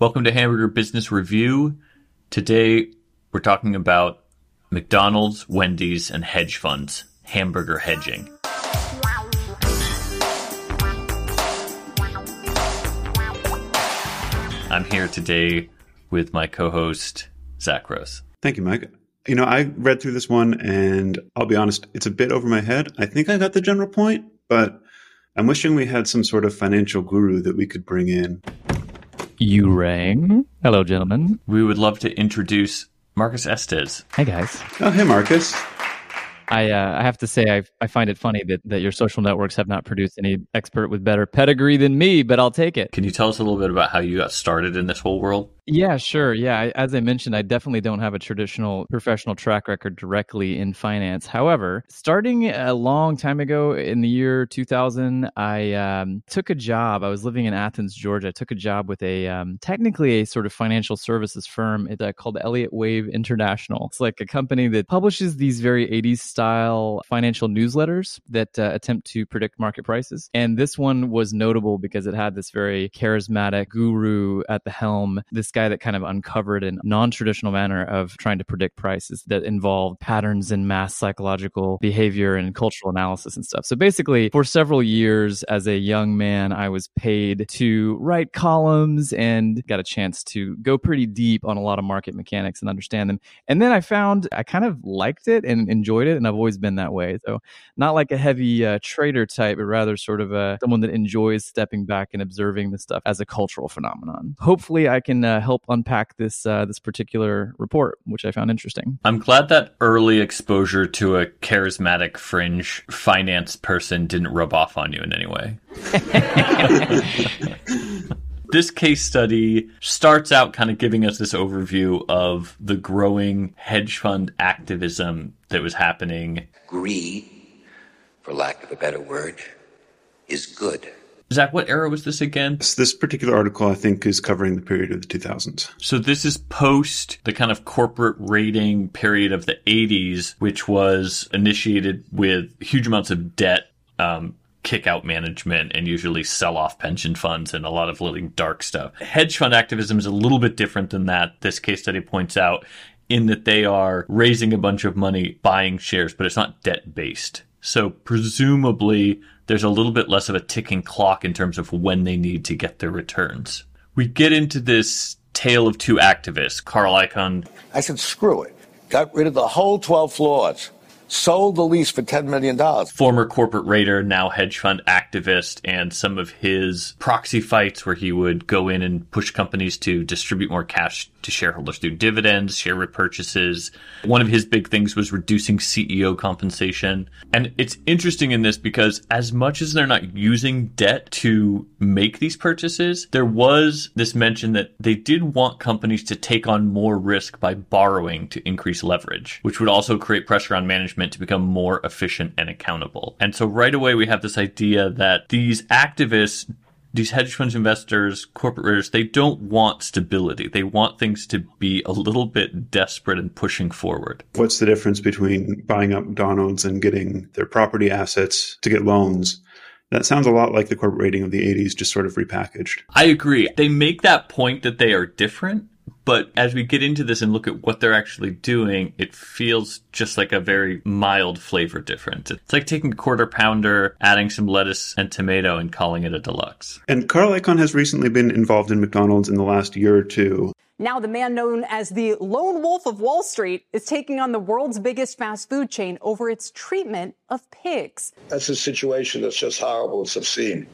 Welcome 0.00 0.24
to 0.24 0.32
Hamburger 0.32 0.68
Business 0.68 1.12
Review. 1.12 1.76
Today 2.30 2.86
we're 3.32 3.40
talking 3.40 3.74
about 3.74 4.24
McDonald's, 4.70 5.46
Wendy's, 5.46 6.10
and 6.10 6.24
hedge 6.24 6.56
funds, 6.56 7.04
hamburger 7.24 7.76
hedging. 7.76 8.30
I'm 14.70 14.84
here 14.90 15.06
today 15.06 15.68
with 16.08 16.32
my 16.32 16.46
co 16.46 16.70
host, 16.70 17.28
Zach 17.60 17.90
Rose. 17.90 18.22
Thank 18.40 18.56
you, 18.56 18.62
Mike. 18.62 18.90
You 19.28 19.34
know, 19.34 19.44
I 19.44 19.64
read 19.76 20.00
through 20.00 20.12
this 20.12 20.30
one 20.30 20.58
and 20.62 21.18
I'll 21.36 21.44
be 21.44 21.56
honest, 21.56 21.86
it's 21.92 22.06
a 22.06 22.10
bit 22.10 22.32
over 22.32 22.48
my 22.48 22.62
head. 22.62 22.88
I 22.96 23.04
think 23.04 23.28
I 23.28 23.36
got 23.36 23.52
the 23.52 23.60
general 23.60 23.88
point, 23.88 24.24
but 24.48 24.80
I'm 25.36 25.46
wishing 25.46 25.74
we 25.74 25.84
had 25.84 26.08
some 26.08 26.24
sort 26.24 26.46
of 26.46 26.56
financial 26.56 27.02
guru 27.02 27.42
that 27.42 27.54
we 27.54 27.66
could 27.66 27.84
bring 27.84 28.08
in 28.08 28.42
you 29.40 29.72
rang. 29.72 30.44
Hello, 30.62 30.84
gentlemen. 30.84 31.40
We 31.46 31.64
would 31.64 31.78
love 31.78 31.98
to 32.00 32.12
introduce 32.14 32.86
Marcus 33.16 33.46
Estes. 33.46 34.04
Hey, 34.14 34.24
guys. 34.24 34.62
Oh, 34.80 34.90
hey, 34.90 35.02
Marcus. 35.02 35.54
I 36.48 36.70
uh, 36.70 36.98
I 36.98 37.02
have 37.02 37.16
to 37.18 37.26
say 37.28 37.44
I 37.48 37.62
I 37.80 37.86
find 37.86 38.10
it 38.10 38.18
funny 38.18 38.42
that, 38.48 38.60
that 38.64 38.80
your 38.80 38.90
social 38.90 39.22
networks 39.22 39.54
have 39.56 39.68
not 39.68 39.84
produced 39.84 40.18
any 40.18 40.38
expert 40.52 40.88
with 40.88 41.02
better 41.04 41.24
pedigree 41.24 41.76
than 41.76 41.96
me, 41.96 42.24
but 42.24 42.40
I'll 42.40 42.50
take 42.50 42.76
it. 42.76 42.90
Can 42.90 43.04
you 43.04 43.12
tell 43.12 43.28
us 43.28 43.38
a 43.38 43.44
little 43.44 43.58
bit 43.58 43.70
about 43.70 43.90
how 43.90 44.00
you 44.00 44.16
got 44.16 44.32
started 44.32 44.76
in 44.76 44.86
this 44.88 44.98
whole 44.98 45.20
world? 45.20 45.48
Yeah, 45.72 45.98
sure. 45.98 46.34
Yeah, 46.34 46.72
as 46.74 46.96
I 46.96 47.00
mentioned, 47.00 47.36
I 47.36 47.42
definitely 47.42 47.80
don't 47.80 48.00
have 48.00 48.12
a 48.12 48.18
traditional 48.18 48.86
professional 48.90 49.36
track 49.36 49.68
record 49.68 49.94
directly 49.94 50.58
in 50.58 50.72
finance. 50.72 51.28
However, 51.28 51.84
starting 51.88 52.50
a 52.50 52.74
long 52.74 53.16
time 53.16 53.38
ago 53.38 53.74
in 53.74 54.00
the 54.00 54.08
year 54.08 54.46
2000, 54.46 55.30
I 55.36 55.74
um, 55.74 56.24
took 56.28 56.50
a 56.50 56.56
job. 56.56 57.04
I 57.04 57.08
was 57.08 57.24
living 57.24 57.44
in 57.44 57.54
Athens, 57.54 57.94
Georgia. 57.94 58.28
I 58.28 58.30
took 58.32 58.50
a 58.50 58.56
job 58.56 58.88
with 58.88 59.00
a 59.00 59.28
um, 59.28 59.58
technically 59.62 60.22
a 60.22 60.26
sort 60.26 60.44
of 60.44 60.52
financial 60.52 60.96
services 60.96 61.46
firm 61.46 61.88
uh, 62.00 62.12
called 62.16 62.36
Elliott 62.40 62.72
Wave 62.72 63.06
International. 63.06 63.86
It's 63.86 64.00
like 64.00 64.20
a 64.20 64.26
company 64.26 64.66
that 64.66 64.88
publishes 64.88 65.36
these 65.36 65.60
very 65.60 65.86
80s 65.86 66.18
style 66.18 67.00
financial 67.06 67.46
newsletters 67.48 68.18
that 68.28 68.58
uh, 68.58 68.70
attempt 68.72 69.06
to 69.12 69.24
predict 69.24 69.60
market 69.60 69.84
prices. 69.84 70.30
And 70.34 70.58
this 70.58 70.76
one 70.76 71.10
was 71.10 71.32
notable 71.32 71.78
because 71.78 72.08
it 72.08 72.14
had 72.14 72.34
this 72.34 72.50
very 72.50 72.88
charismatic 72.88 73.68
guru 73.68 74.42
at 74.48 74.64
the 74.64 74.70
helm. 74.70 75.22
This 75.30 75.52
guy 75.52 75.59
guy 75.60 75.68
that 75.68 75.80
kind 75.80 75.96
of 75.96 76.02
uncovered 76.02 76.64
a 76.64 76.72
non-traditional 76.82 77.52
manner 77.52 77.84
of 77.84 78.16
trying 78.16 78.38
to 78.38 78.44
predict 78.44 78.76
prices 78.76 79.22
that 79.26 79.42
involved 79.44 80.00
patterns 80.00 80.50
in 80.52 80.66
mass 80.66 80.94
psychological 80.94 81.78
behavior 81.80 82.36
and 82.36 82.54
cultural 82.54 82.90
analysis 82.90 83.36
and 83.36 83.44
stuff. 83.44 83.64
So 83.64 83.76
basically, 83.76 84.30
for 84.30 84.44
several 84.44 84.82
years 84.82 85.42
as 85.44 85.66
a 85.66 85.76
young 85.76 86.16
man, 86.16 86.52
I 86.52 86.68
was 86.68 86.88
paid 86.96 87.46
to 87.48 87.96
write 88.00 88.32
columns 88.32 89.12
and 89.12 89.64
got 89.66 89.80
a 89.80 89.84
chance 89.84 90.24
to 90.24 90.56
go 90.58 90.78
pretty 90.78 91.06
deep 91.06 91.44
on 91.44 91.56
a 91.56 91.62
lot 91.62 91.78
of 91.78 91.84
market 91.84 92.14
mechanics 92.14 92.60
and 92.60 92.68
understand 92.68 93.10
them. 93.10 93.20
And 93.48 93.60
then 93.60 93.72
I 93.72 93.80
found 93.80 94.28
I 94.32 94.42
kind 94.42 94.64
of 94.64 94.78
liked 94.84 95.28
it 95.28 95.44
and 95.44 95.68
enjoyed 95.68 96.06
it, 96.06 96.16
and 96.16 96.26
I've 96.26 96.34
always 96.34 96.58
been 96.58 96.76
that 96.76 96.92
way. 96.92 97.18
So 97.26 97.40
not 97.76 97.94
like 97.94 98.10
a 98.12 98.16
heavy 98.16 98.64
uh, 98.64 98.78
trader 98.82 99.26
type, 99.26 99.58
but 99.58 99.64
rather 99.64 99.96
sort 99.96 100.20
of 100.20 100.32
a 100.32 100.58
someone 100.60 100.80
that 100.80 100.90
enjoys 100.90 101.44
stepping 101.44 101.84
back 101.84 102.10
and 102.12 102.22
observing 102.22 102.70
the 102.70 102.78
stuff 102.78 103.02
as 103.06 103.20
a 103.20 103.26
cultural 103.26 103.68
phenomenon. 103.68 104.36
Hopefully, 104.38 104.88
I 104.88 105.00
can 105.00 105.24
uh, 105.24 105.40
help 105.40 105.49
unpack 105.68 106.16
this 106.16 106.46
uh, 106.46 106.64
this 106.64 106.78
particular 106.78 107.54
report, 107.58 107.98
which 108.04 108.24
I 108.24 108.30
found 108.30 108.50
interesting. 108.50 108.98
I'm 109.04 109.18
glad 109.18 109.48
that 109.48 109.74
early 109.80 110.20
exposure 110.20 110.86
to 110.86 111.16
a 111.16 111.26
charismatic 111.26 112.16
fringe 112.16 112.84
finance 112.90 113.56
person 113.56 114.06
didn't 114.06 114.28
rub 114.28 114.54
off 114.54 114.76
on 114.76 114.92
you 114.92 115.00
in 115.00 115.12
any 115.12 115.26
way. 115.26 115.58
this 118.50 118.70
case 118.70 119.02
study 119.02 119.68
starts 119.80 120.32
out 120.32 120.52
kind 120.52 120.70
of 120.70 120.78
giving 120.78 121.04
us 121.04 121.18
this 121.18 121.32
overview 121.32 122.04
of 122.08 122.56
the 122.60 122.76
growing 122.76 123.54
hedge 123.56 123.98
fund 123.98 124.32
activism 124.38 125.34
that 125.48 125.62
was 125.62 125.74
happening. 125.74 126.46
Greed, 126.66 127.28
for 128.22 128.32
lack 128.32 128.62
of 128.62 128.72
a 128.72 128.76
better 128.76 129.00
word, 129.00 129.40
is 130.28 130.46
good. 130.46 130.88
Zach, 131.32 131.52
what 131.52 131.68
era 131.68 131.88
was 131.88 132.02
this 132.02 132.20
again? 132.20 132.56
This 132.58 132.92
particular 132.92 133.36
article, 133.36 133.68
I 133.68 133.74
think, 133.74 134.04
is 134.04 134.18
covering 134.18 134.56
the 134.56 134.62
period 134.62 134.90
of 134.90 135.02
the 135.02 135.06
2000s. 135.06 135.70
So 135.78 135.98
this 135.98 136.24
is 136.24 136.36
post 136.36 137.18
the 137.22 137.32
kind 137.32 137.52
of 137.52 137.64
corporate 137.64 138.16
raiding 138.18 138.88
period 138.88 139.30
of 139.30 139.46
the 139.46 139.58
80s, 139.64 140.34
which 140.40 140.66
was 140.66 141.28
initiated 141.32 142.04
with 142.10 142.60
huge 142.60 142.88
amounts 142.88 143.12
of 143.12 143.36
debt, 143.36 143.70
um, 144.00 144.34
kick 144.64 144.88
out 144.88 145.04
management, 145.04 145.70
and 145.76 145.86
usually 145.86 146.24
sell 146.24 146.56
off 146.56 146.80
pension 146.80 147.14
funds 147.14 147.54
and 147.54 147.64
a 147.64 147.70
lot 147.70 147.88
of 147.88 148.00
really 148.00 148.22
dark 148.22 148.64
stuff. 148.64 148.92
Hedge 149.00 149.38
fund 149.38 149.54
activism 149.54 150.00
is 150.00 150.06
a 150.06 150.10
little 150.10 150.40
bit 150.40 150.56
different 150.56 150.90
than 150.90 151.06
that. 151.06 151.40
This 151.42 151.60
case 151.60 151.82
study 151.82 152.00
points 152.00 152.36
out 152.36 152.66
in 153.08 153.26
that 153.26 153.44
they 153.44 153.64
are 153.64 154.04
raising 154.08 154.52
a 154.52 154.58
bunch 154.58 154.84
of 154.84 154.96
money 154.96 155.38
buying 155.42 155.78
shares, 155.78 156.12
but 156.12 156.26
it's 156.26 156.36
not 156.36 156.60
debt 156.62 156.92
based. 156.92 157.42
So 157.60 157.90
presumably 157.90 159.20
there's 159.46 159.64
a 159.64 159.68
little 159.68 159.92
bit 159.92 160.08
less 160.08 160.28
of 160.28 160.34
a 160.34 160.40
ticking 160.40 160.82
clock 160.82 161.24
in 161.24 161.32
terms 161.32 161.58
of 161.58 161.72
when 161.72 162.04
they 162.04 162.16
need 162.16 162.44
to 162.46 162.54
get 162.54 162.78
their 162.78 162.90
returns. 162.90 163.64
We 163.94 164.06
get 164.06 164.32
into 164.32 164.60
this 164.60 165.16
tale 165.32 165.66
of 165.66 165.78
two 165.78 165.96
activists, 165.96 166.64
Carl 166.64 166.94
Icahn. 166.94 167.46
I 167.74 167.80
said, 167.80 167.98
screw 167.98 168.42
it. 168.42 168.56
Got 168.88 169.14
rid 169.14 169.26
of 169.26 169.34
the 169.34 169.46
whole 169.46 169.78
12 169.78 170.12
floors 170.12 170.70
sold 171.10 171.56
the 171.56 171.64
lease 171.64 171.90
for 171.90 172.02
$10 172.02 172.26
million. 172.26 172.58
Former 172.86 173.26
corporate 173.26 173.66
raider, 173.66 174.02
now 174.02 174.28
hedge 174.28 174.58
fund 174.58 174.80
activist, 174.86 175.60
and 175.64 175.92
some 175.92 176.18
of 176.18 176.30
his 176.30 176.94
proxy 176.98 177.40
fights 177.40 177.84
where 177.84 177.94
he 177.94 178.12
would 178.12 178.46
go 178.46 178.68
in 178.68 178.82
and 178.82 179.10
push 179.10 179.30
companies 179.30 179.76
to 179.78 180.04
distribute 180.04 180.50
more 180.50 180.64
cash 180.64 181.10
to 181.22 181.30
shareholders 181.30 181.78
through 181.78 181.96
dividends, 181.96 182.56
share 182.56 182.76
repurchases. 182.76 183.70
One 184.04 184.22
of 184.22 184.28
his 184.28 184.44
big 184.44 184.68
things 184.68 184.96
was 184.96 185.12
reducing 185.12 185.58
CEO 185.58 186.16
compensation. 186.16 187.10
And 187.32 187.52
it's 187.58 187.76
interesting 187.86 188.30
in 188.30 188.42
this 188.42 188.56
because 188.56 189.02
as 189.10 189.32
much 189.32 189.60
as 189.60 189.72
they're 189.72 189.86
not 189.86 190.16
using 190.16 190.68
debt 190.68 191.10
to 191.10 191.66
make 191.78 192.18
these 192.18 192.36
purchases, 192.36 193.08
there 193.10 193.24
was 193.24 193.90
this 193.96 194.14
mention 194.14 194.52
that 194.52 194.74
they 194.78 194.94
did 194.94 195.34
want 195.34 195.60
companies 195.60 196.04
to 196.04 196.16
take 196.16 196.46
on 196.46 196.68
more 196.68 196.98
risk 196.98 197.38
by 197.40 197.54
borrowing 197.54 198.28
to 198.28 198.46
increase 198.48 198.82
leverage, 198.82 199.40
which 199.42 199.60
would 199.60 199.68
also 199.68 199.98
create 199.98 200.26
pressure 200.26 200.54
on 200.54 200.66
management 200.66 200.99
management 201.00 201.12
to 201.12 201.18
become 201.18 201.42
more 201.42 201.80
efficient 201.84 202.34
and 202.38 202.48
accountable. 202.48 203.16
And 203.20 203.34
so 203.34 203.46
right 203.46 203.74
away 203.74 203.94
we 203.94 204.06
have 204.06 204.22
this 204.22 204.38
idea 204.38 204.90
that 204.90 205.28
these 205.28 205.62
activists 205.64 206.52
these 206.92 207.12
hedge 207.12 207.36
funds 207.36 207.54
investors, 207.54 208.24
corporate 208.34 208.66
raiders, 208.66 208.90
they 208.90 209.04
don't 209.04 209.42
want 209.42 209.84
stability. 209.84 210.48
They 210.48 210.64
want 210.64 210.98
things 210.98 211.24
to 211.28 211.38
be 211.60 211.84
a 211.86 211.92
little 211.92 212.26
bit 212.26 212.68
desperate 212.68 213.16
and 213.16 213.32
pushing 213.32 213.70
forward. 213.70 214.24
What's 214.34 214.58
the 214.58 214.66
difference 214.66 214.98
between 214.98 215.62
buying 215.68 215.92
up 215.92 216.04
McDonald's 216.04 216.64
and 216.64 216.82
getting 216.82 217.28
their 217.34 217.46
property 217.46 217.92
assets 217.92 218.58
to 218.62 218.70
get 218.70 218.84
loans? 218.84 219.40
That 219.92 220.04
sounds 220.04 220.26
a 220.26 220.32
lot 220.32 220.52
like 220.52 220.68
the 220.68 220.74
corporate 220.74 221.00
raiding 221.00 221.22
of 221.22 221.30
the 221.30 221.46
80s, 221.54 221.76
just 221.76 221.92
sort 221.92 222.06
of 222.06 222.16
repackaged. 222.16 222.80
I 222.96 223.04
agree. 223.04 223.48
They 223.56 223.68
make 223.68 224.02
that 224.02 224.28
point 224.28 224.64
that 224.64 224.78
they 224.78 224.92
are 224.92 225.06
different, 225.06 225.66
but 226.04 226.30
as 226.36 226.54
we 226.54 226.62
get 226.62 226.82
into 226.82 227.04
this 227.04 227.22
and 227.22 227.32
look 227.32 227.46
at 227.46 227.62
what 227.62 227.80
they're 227.80 227.94
actually 227.94 228.30
doing, 228.30 228.92
it 228.98 229.14
feels 229.14 229.80
just 229.92 230.18
like 230.18 230.32
a 230.32 230.40
very 230.40 230.82
mild 230.84 231.38
flavor 231.38 231.80
difference. 231.80 232.30
It's 232.30 232.52
like 232.52 232.66
taking 232.66 232.92
a 232.92 232.96
quarter 232.96 233.26
pounder, 233.26 233.96
adding 234.00 234.30
some 234.30 234.46
lettuce 234.46 234.94
and 234.96 235.10
tomato, 235.10 235.56
and 235.56 235.72
calling 235.72 236.04
it 236.04 236.14
a 236.14 236.18
deluxe. 236.18 236.80
And 236.88 237.08
Carl 237.08 237.30
Icahn 237.30 237.58
has 237.58 237.74
recently 237.74 238.08
been 238.08 238.30
involved 238.30 238.70
in 238.70 238.80
McDonald's 238.80 239.28
in 239.28 239.36
the 239.36 239.42
last 239.42 239.76
year 239.76 239.96
or 239.96 240.02
two. 240.02 240.52
Now, 240.80 240.98
the 240.98 241.08
man 241.08 241.34
known 241.34 241.64
as 241.68 241.90
the 241.90 242.14
lone 242.14 242.62
wolf 242.62 242.86
of 242.86 243.02
Wall 243.02 243.22
Street 243.22 243.66
is 243.70 243.84
taking 243.84 244.18
on 244.18 244.32
the 244.32 244.38
world's 244.38 244.78
biggest 244.78 245.18
fast 245.18 245.50
food 245.50 245.70
chain 245.70 245.98
over 246.00 246.30
its 246.30 246.50
treatment 246.52 247.16
of 247.28 247.48
pigs. 247.50 248.14
That's 248.28 248.48
a 248.48 248.56
situation 248.56 249.20
that's 249.20 249.36
just 249.36 249.60
horrible. 249.60 250.00
It's 250.00 250.16
obscene. 250.16 250.66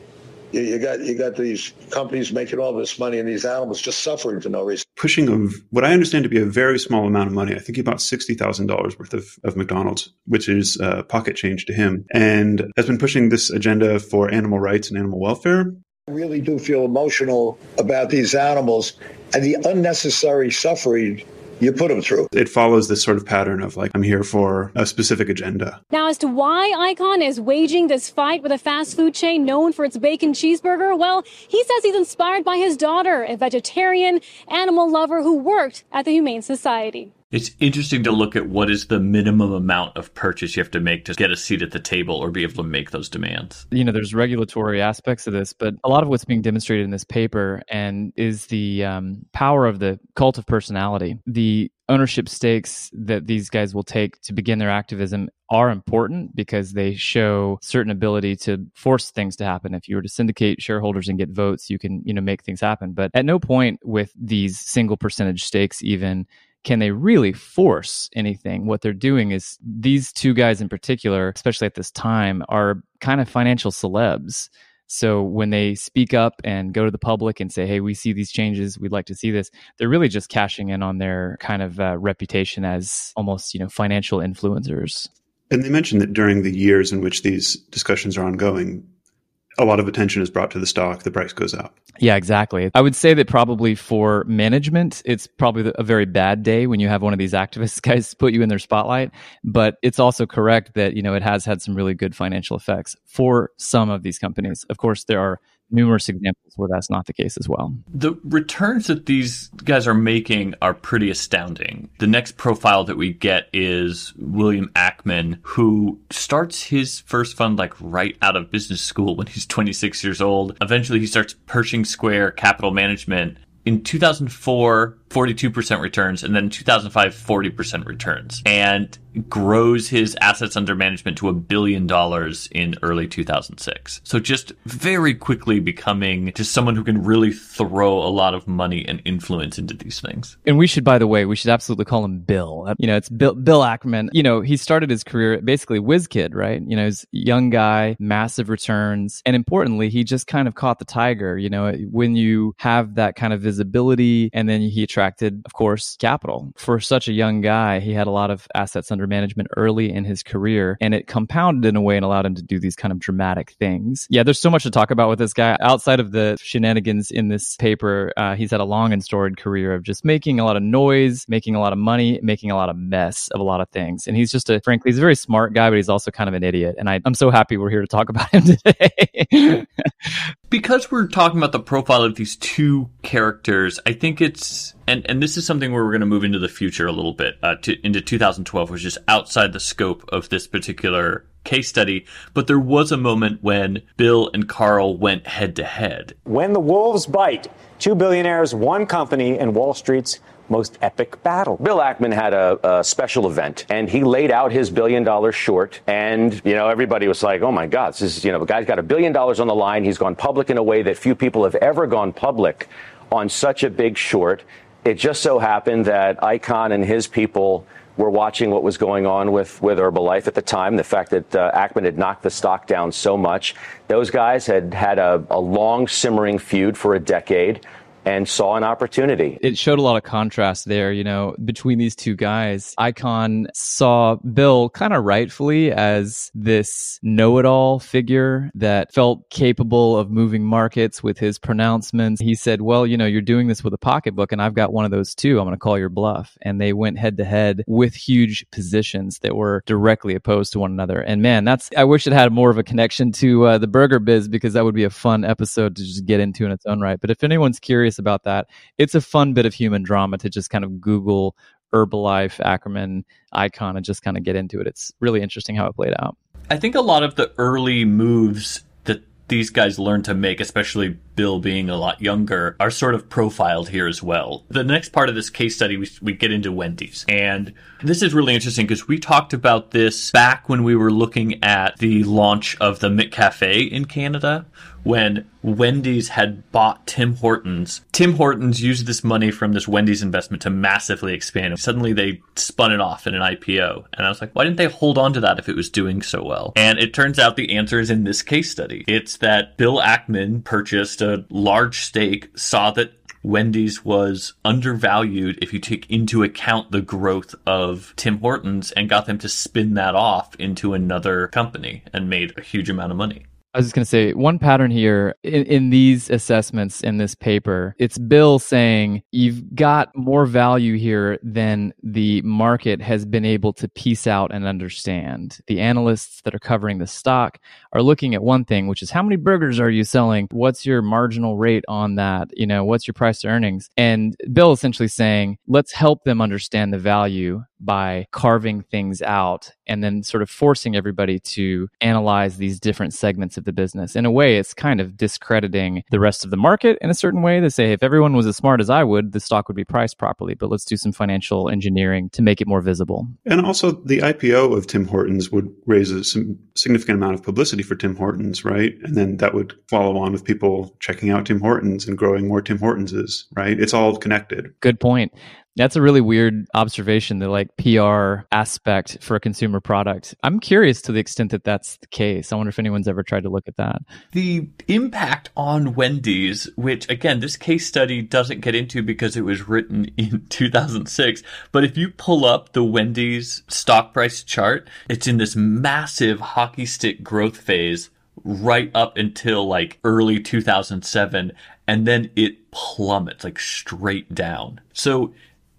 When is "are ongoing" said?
88.18-88.84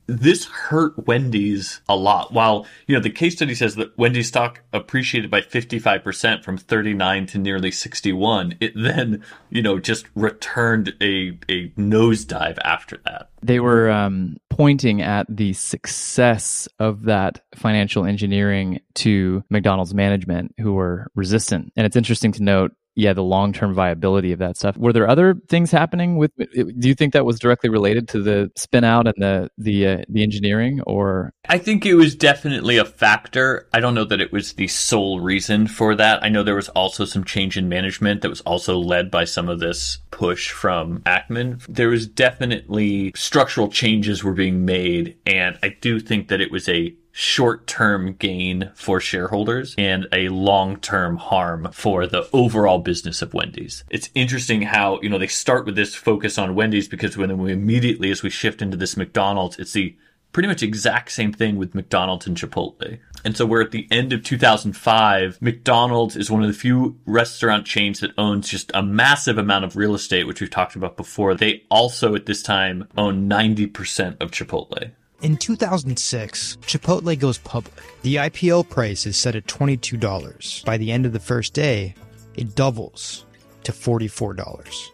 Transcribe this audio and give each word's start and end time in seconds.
this 0.08 0.46
hurt 0.46 1.08
Wendy's 1.08 1.82
a 1.88 1.96
lot. 1.96 2.34
While, 2.34 2.66
you 2.88 2.96
know, 2.96 3.02
the 3.02 3.10
case 3.10 3.36
study 3.36 3.54
says 3.54 3.76
that 3.76 3.98
Wendy's 3.98 4.30
stock 4.30 4.62
appreciated 4.74 5.30
by 5.30 5.42
55% 5.42 6.44
from 6.44 6.58
39 6.58 7.28
to 7.28 7.38
nearly 7.38 7.72
61, 7.72 8.56
it 8.60 8.74
then, 8.76 9.24
you 9.50 9.62
know, 9.62 9.80
just 9.80 10.08
returned 10.16 10.94
a, 11.02 11.38
a 11.50 11.70
nosedive 11.78 12.58
after 12.64 12.98
that. 13.06 13.30
They 13.44 13.60
were 13.60 13.92
um, 13.92 14.38
pointing 14.50 15.02
at 15.02 15.28
the 15.30 15.54
success 15.54 16.68
of 16.80 17.04
that 17.04 17.42
financial 17.56 18.06
engineering 18.06 18.80
to 18.96 19.44
McDonald's 19.50 19.94
management 19.94 20.56
who 20.60 20.74
were 20.74 21.12
resistant. 21.16 21.72
And 21.76 21.86
it's 21.86 21.96
interesting 21.96 22.32
to 22.34 22.44
note 22.44 22.72
yeah, 22.98 23.14
the 23.14 23.22
long 23.22 23.54
term 23.54 23.76
viability 23.76 24.32
of 24.32 24.40
that 24.40 24.58
stuff. 24.58 24.76
Were 24.76 24.92
there 24.92 25.08
other 25.08 25.36
things 25.50 25.70
happening 25.70 26.18
with? 26.18 26.32
Do 26.36 26.88
you 26.88 26.96
think 26.96 27.14
that 27.14 27.26
was 27.26 27.40
directly 27.40 27.70
related 27.70 28.08
to 28.10 28.24
the 28.24 28.52
spin 28.56 28.84
out 28.84 29.06
and 29.06 29.14
the 29.18 29.52
the 29.56 29.88
uh, 29.88 29.98
the 30.10 30.24
engineering, 30.24 30.82
or? 30.88 31.32
I 31.48 31.60
think 31.60 31.86
it 31.86 31.94
was 31.94 32.16
definitely 32.16 32.78
a 32.78 32.86
factor. 32.86 33.70
I 33.72 33.82
don't 33.82 33.94
know 33.94 34.04
that 34.06 34.20
it 34.20 34.32
was 34.34 34.54
the 34.54 34.68
sole 34.68 35.20
reason 35.20 35.68
for 35.68 35.94
that. 35.94 36.24
I 36.24 36.30
know 36.30 36.42
there 36.42 36.56
was 36.56 36.70
also 36.70 37.06
some 37.06 37.24
change 37.24 37.56
in 37.56 37.70
management 37.70 38.24
that 38.24 38.30
was 38.30 38.42
also 38.42 38.80
led 38.80 39.12
by 39.12 39.26
some 39.26 39.48
of 39.48 39.60
this 39.60 40.00
push 40.10 40.50
from 40.50 41.02
Ackman. 41.02 41.64
There 41.70 41.90
was 41.90 42.08
definitely 42.08 43.12
structural 43.16 43.68
changes 43.68 44.24
were 44.24 44.34
being 44.34 44.66
made, 44.66 45.16
and 45.28 45.60
I 45.62 45.78
do 45.82 46.00
think 46.00 46.30
that 46.30 46.42
it 46.42 46.52
was 46.52 46.68
a 46.68 46.96
short 47.20 47.66
term 47.66 48.14
gain 48.14 48.72
for 48.76 49.00
shareholders 49.00 49.74
and 49.76 50.06
a 50.12 50.30
long 50.30 50.78
term 50.78 51.18
harm 51.18 51.68
for 51.74 52.06
the 52.06 52.30
overall 52.32 52.78
business 52.78 53.24
of 53.24 53.34
Wendy's. 53.34 53.84
It's 53.90 54.12
interesting 54.14 54.62
how, 54.62 55.02
you 55.02 55.10
know, 55.10 55.18
they 55.18 55.26
start 55.26 55.66
with 55.66 55.76
this 55.76 55.96
focus 55.96 56.38
on 56.38 56.54
Wendy's 56.54 56.88
because 56.88 57.18
when 57.18 57.36
we 57.40 57.52
immediately, 57.52 58.12
as 58.12 58.22
we 58.22 58.30
shift 58.30 58.62
into 58.62 58.78
this 58.78 58.96
McDonald's, 58.96 59.58
it's 59.58 59.74
the 59.74 59.98
pretty 60.32 60.48
much 60.48 60.62
exact 60.62 61.12
same 61.12 61.34
thing 61.34 61.56
with 61.56 61.74
McDonald's 61.74 62.28
and 62.28 62.38
Chipotle. 62.38 63.00
And 63.26 63.36
so 63.36 63.48
we're 63.48 63.64
at 63.64 63.72
the 63.72 63.88
end 63.90 64.14
of 64.14 64.24
2005. 64.24 65.42
McDonald's 65.42 66.16
is 66.16 66.30
one 66.30 66.44
of 66.44 66.48
the 66.48 66.54
few 66.54 67.00
restaurant 67.08 67.66
chains 67.66 68.00
that 68.02 68.12
owns 68.20 68.48
just 68.48 68.70
a 68.76 68.84
massive 68.84 69.40
amount 69.40 69.66
of 69.66 69.76
real 69.76 69.96
estate, 69.96 70.28
which 70.28 70.40
we've 70.40 70.52
talked 70.52 70.76
about 70.76 70.96
before. 70.96 71.34
They 71.34 71.64
also 71.72 72.14
at 72.14 72.28
this 72.28 72.44
time 72.44 72.88
own 72.96 73.28
90% 73.28 74.22
of 74.22 74.30
Chipotle. 74.30 74.92
In 75.24 75.36
2006, 75.36 76.58
Chipotle 76.62 77.18
goes 77.18 77.40
public. 77.40 77.74
The 78.04 78.18
IPO 78.18 78.70
price 78.70 79.08
is 79.08 79.18
set 79.18 79.36
at 79.36 79.48
$22. 79.48 80.64
By 80.64 80.78
the 80.78 80.92
end 80.92 81.08
of 81.08 81.14
the 81.14 81.20
first 81.20 81.56
day, 81.56 81.96
it 82.36 82.54
doubles 82.54 83.26
to 83.64 83.72
$44. 83.72 84.90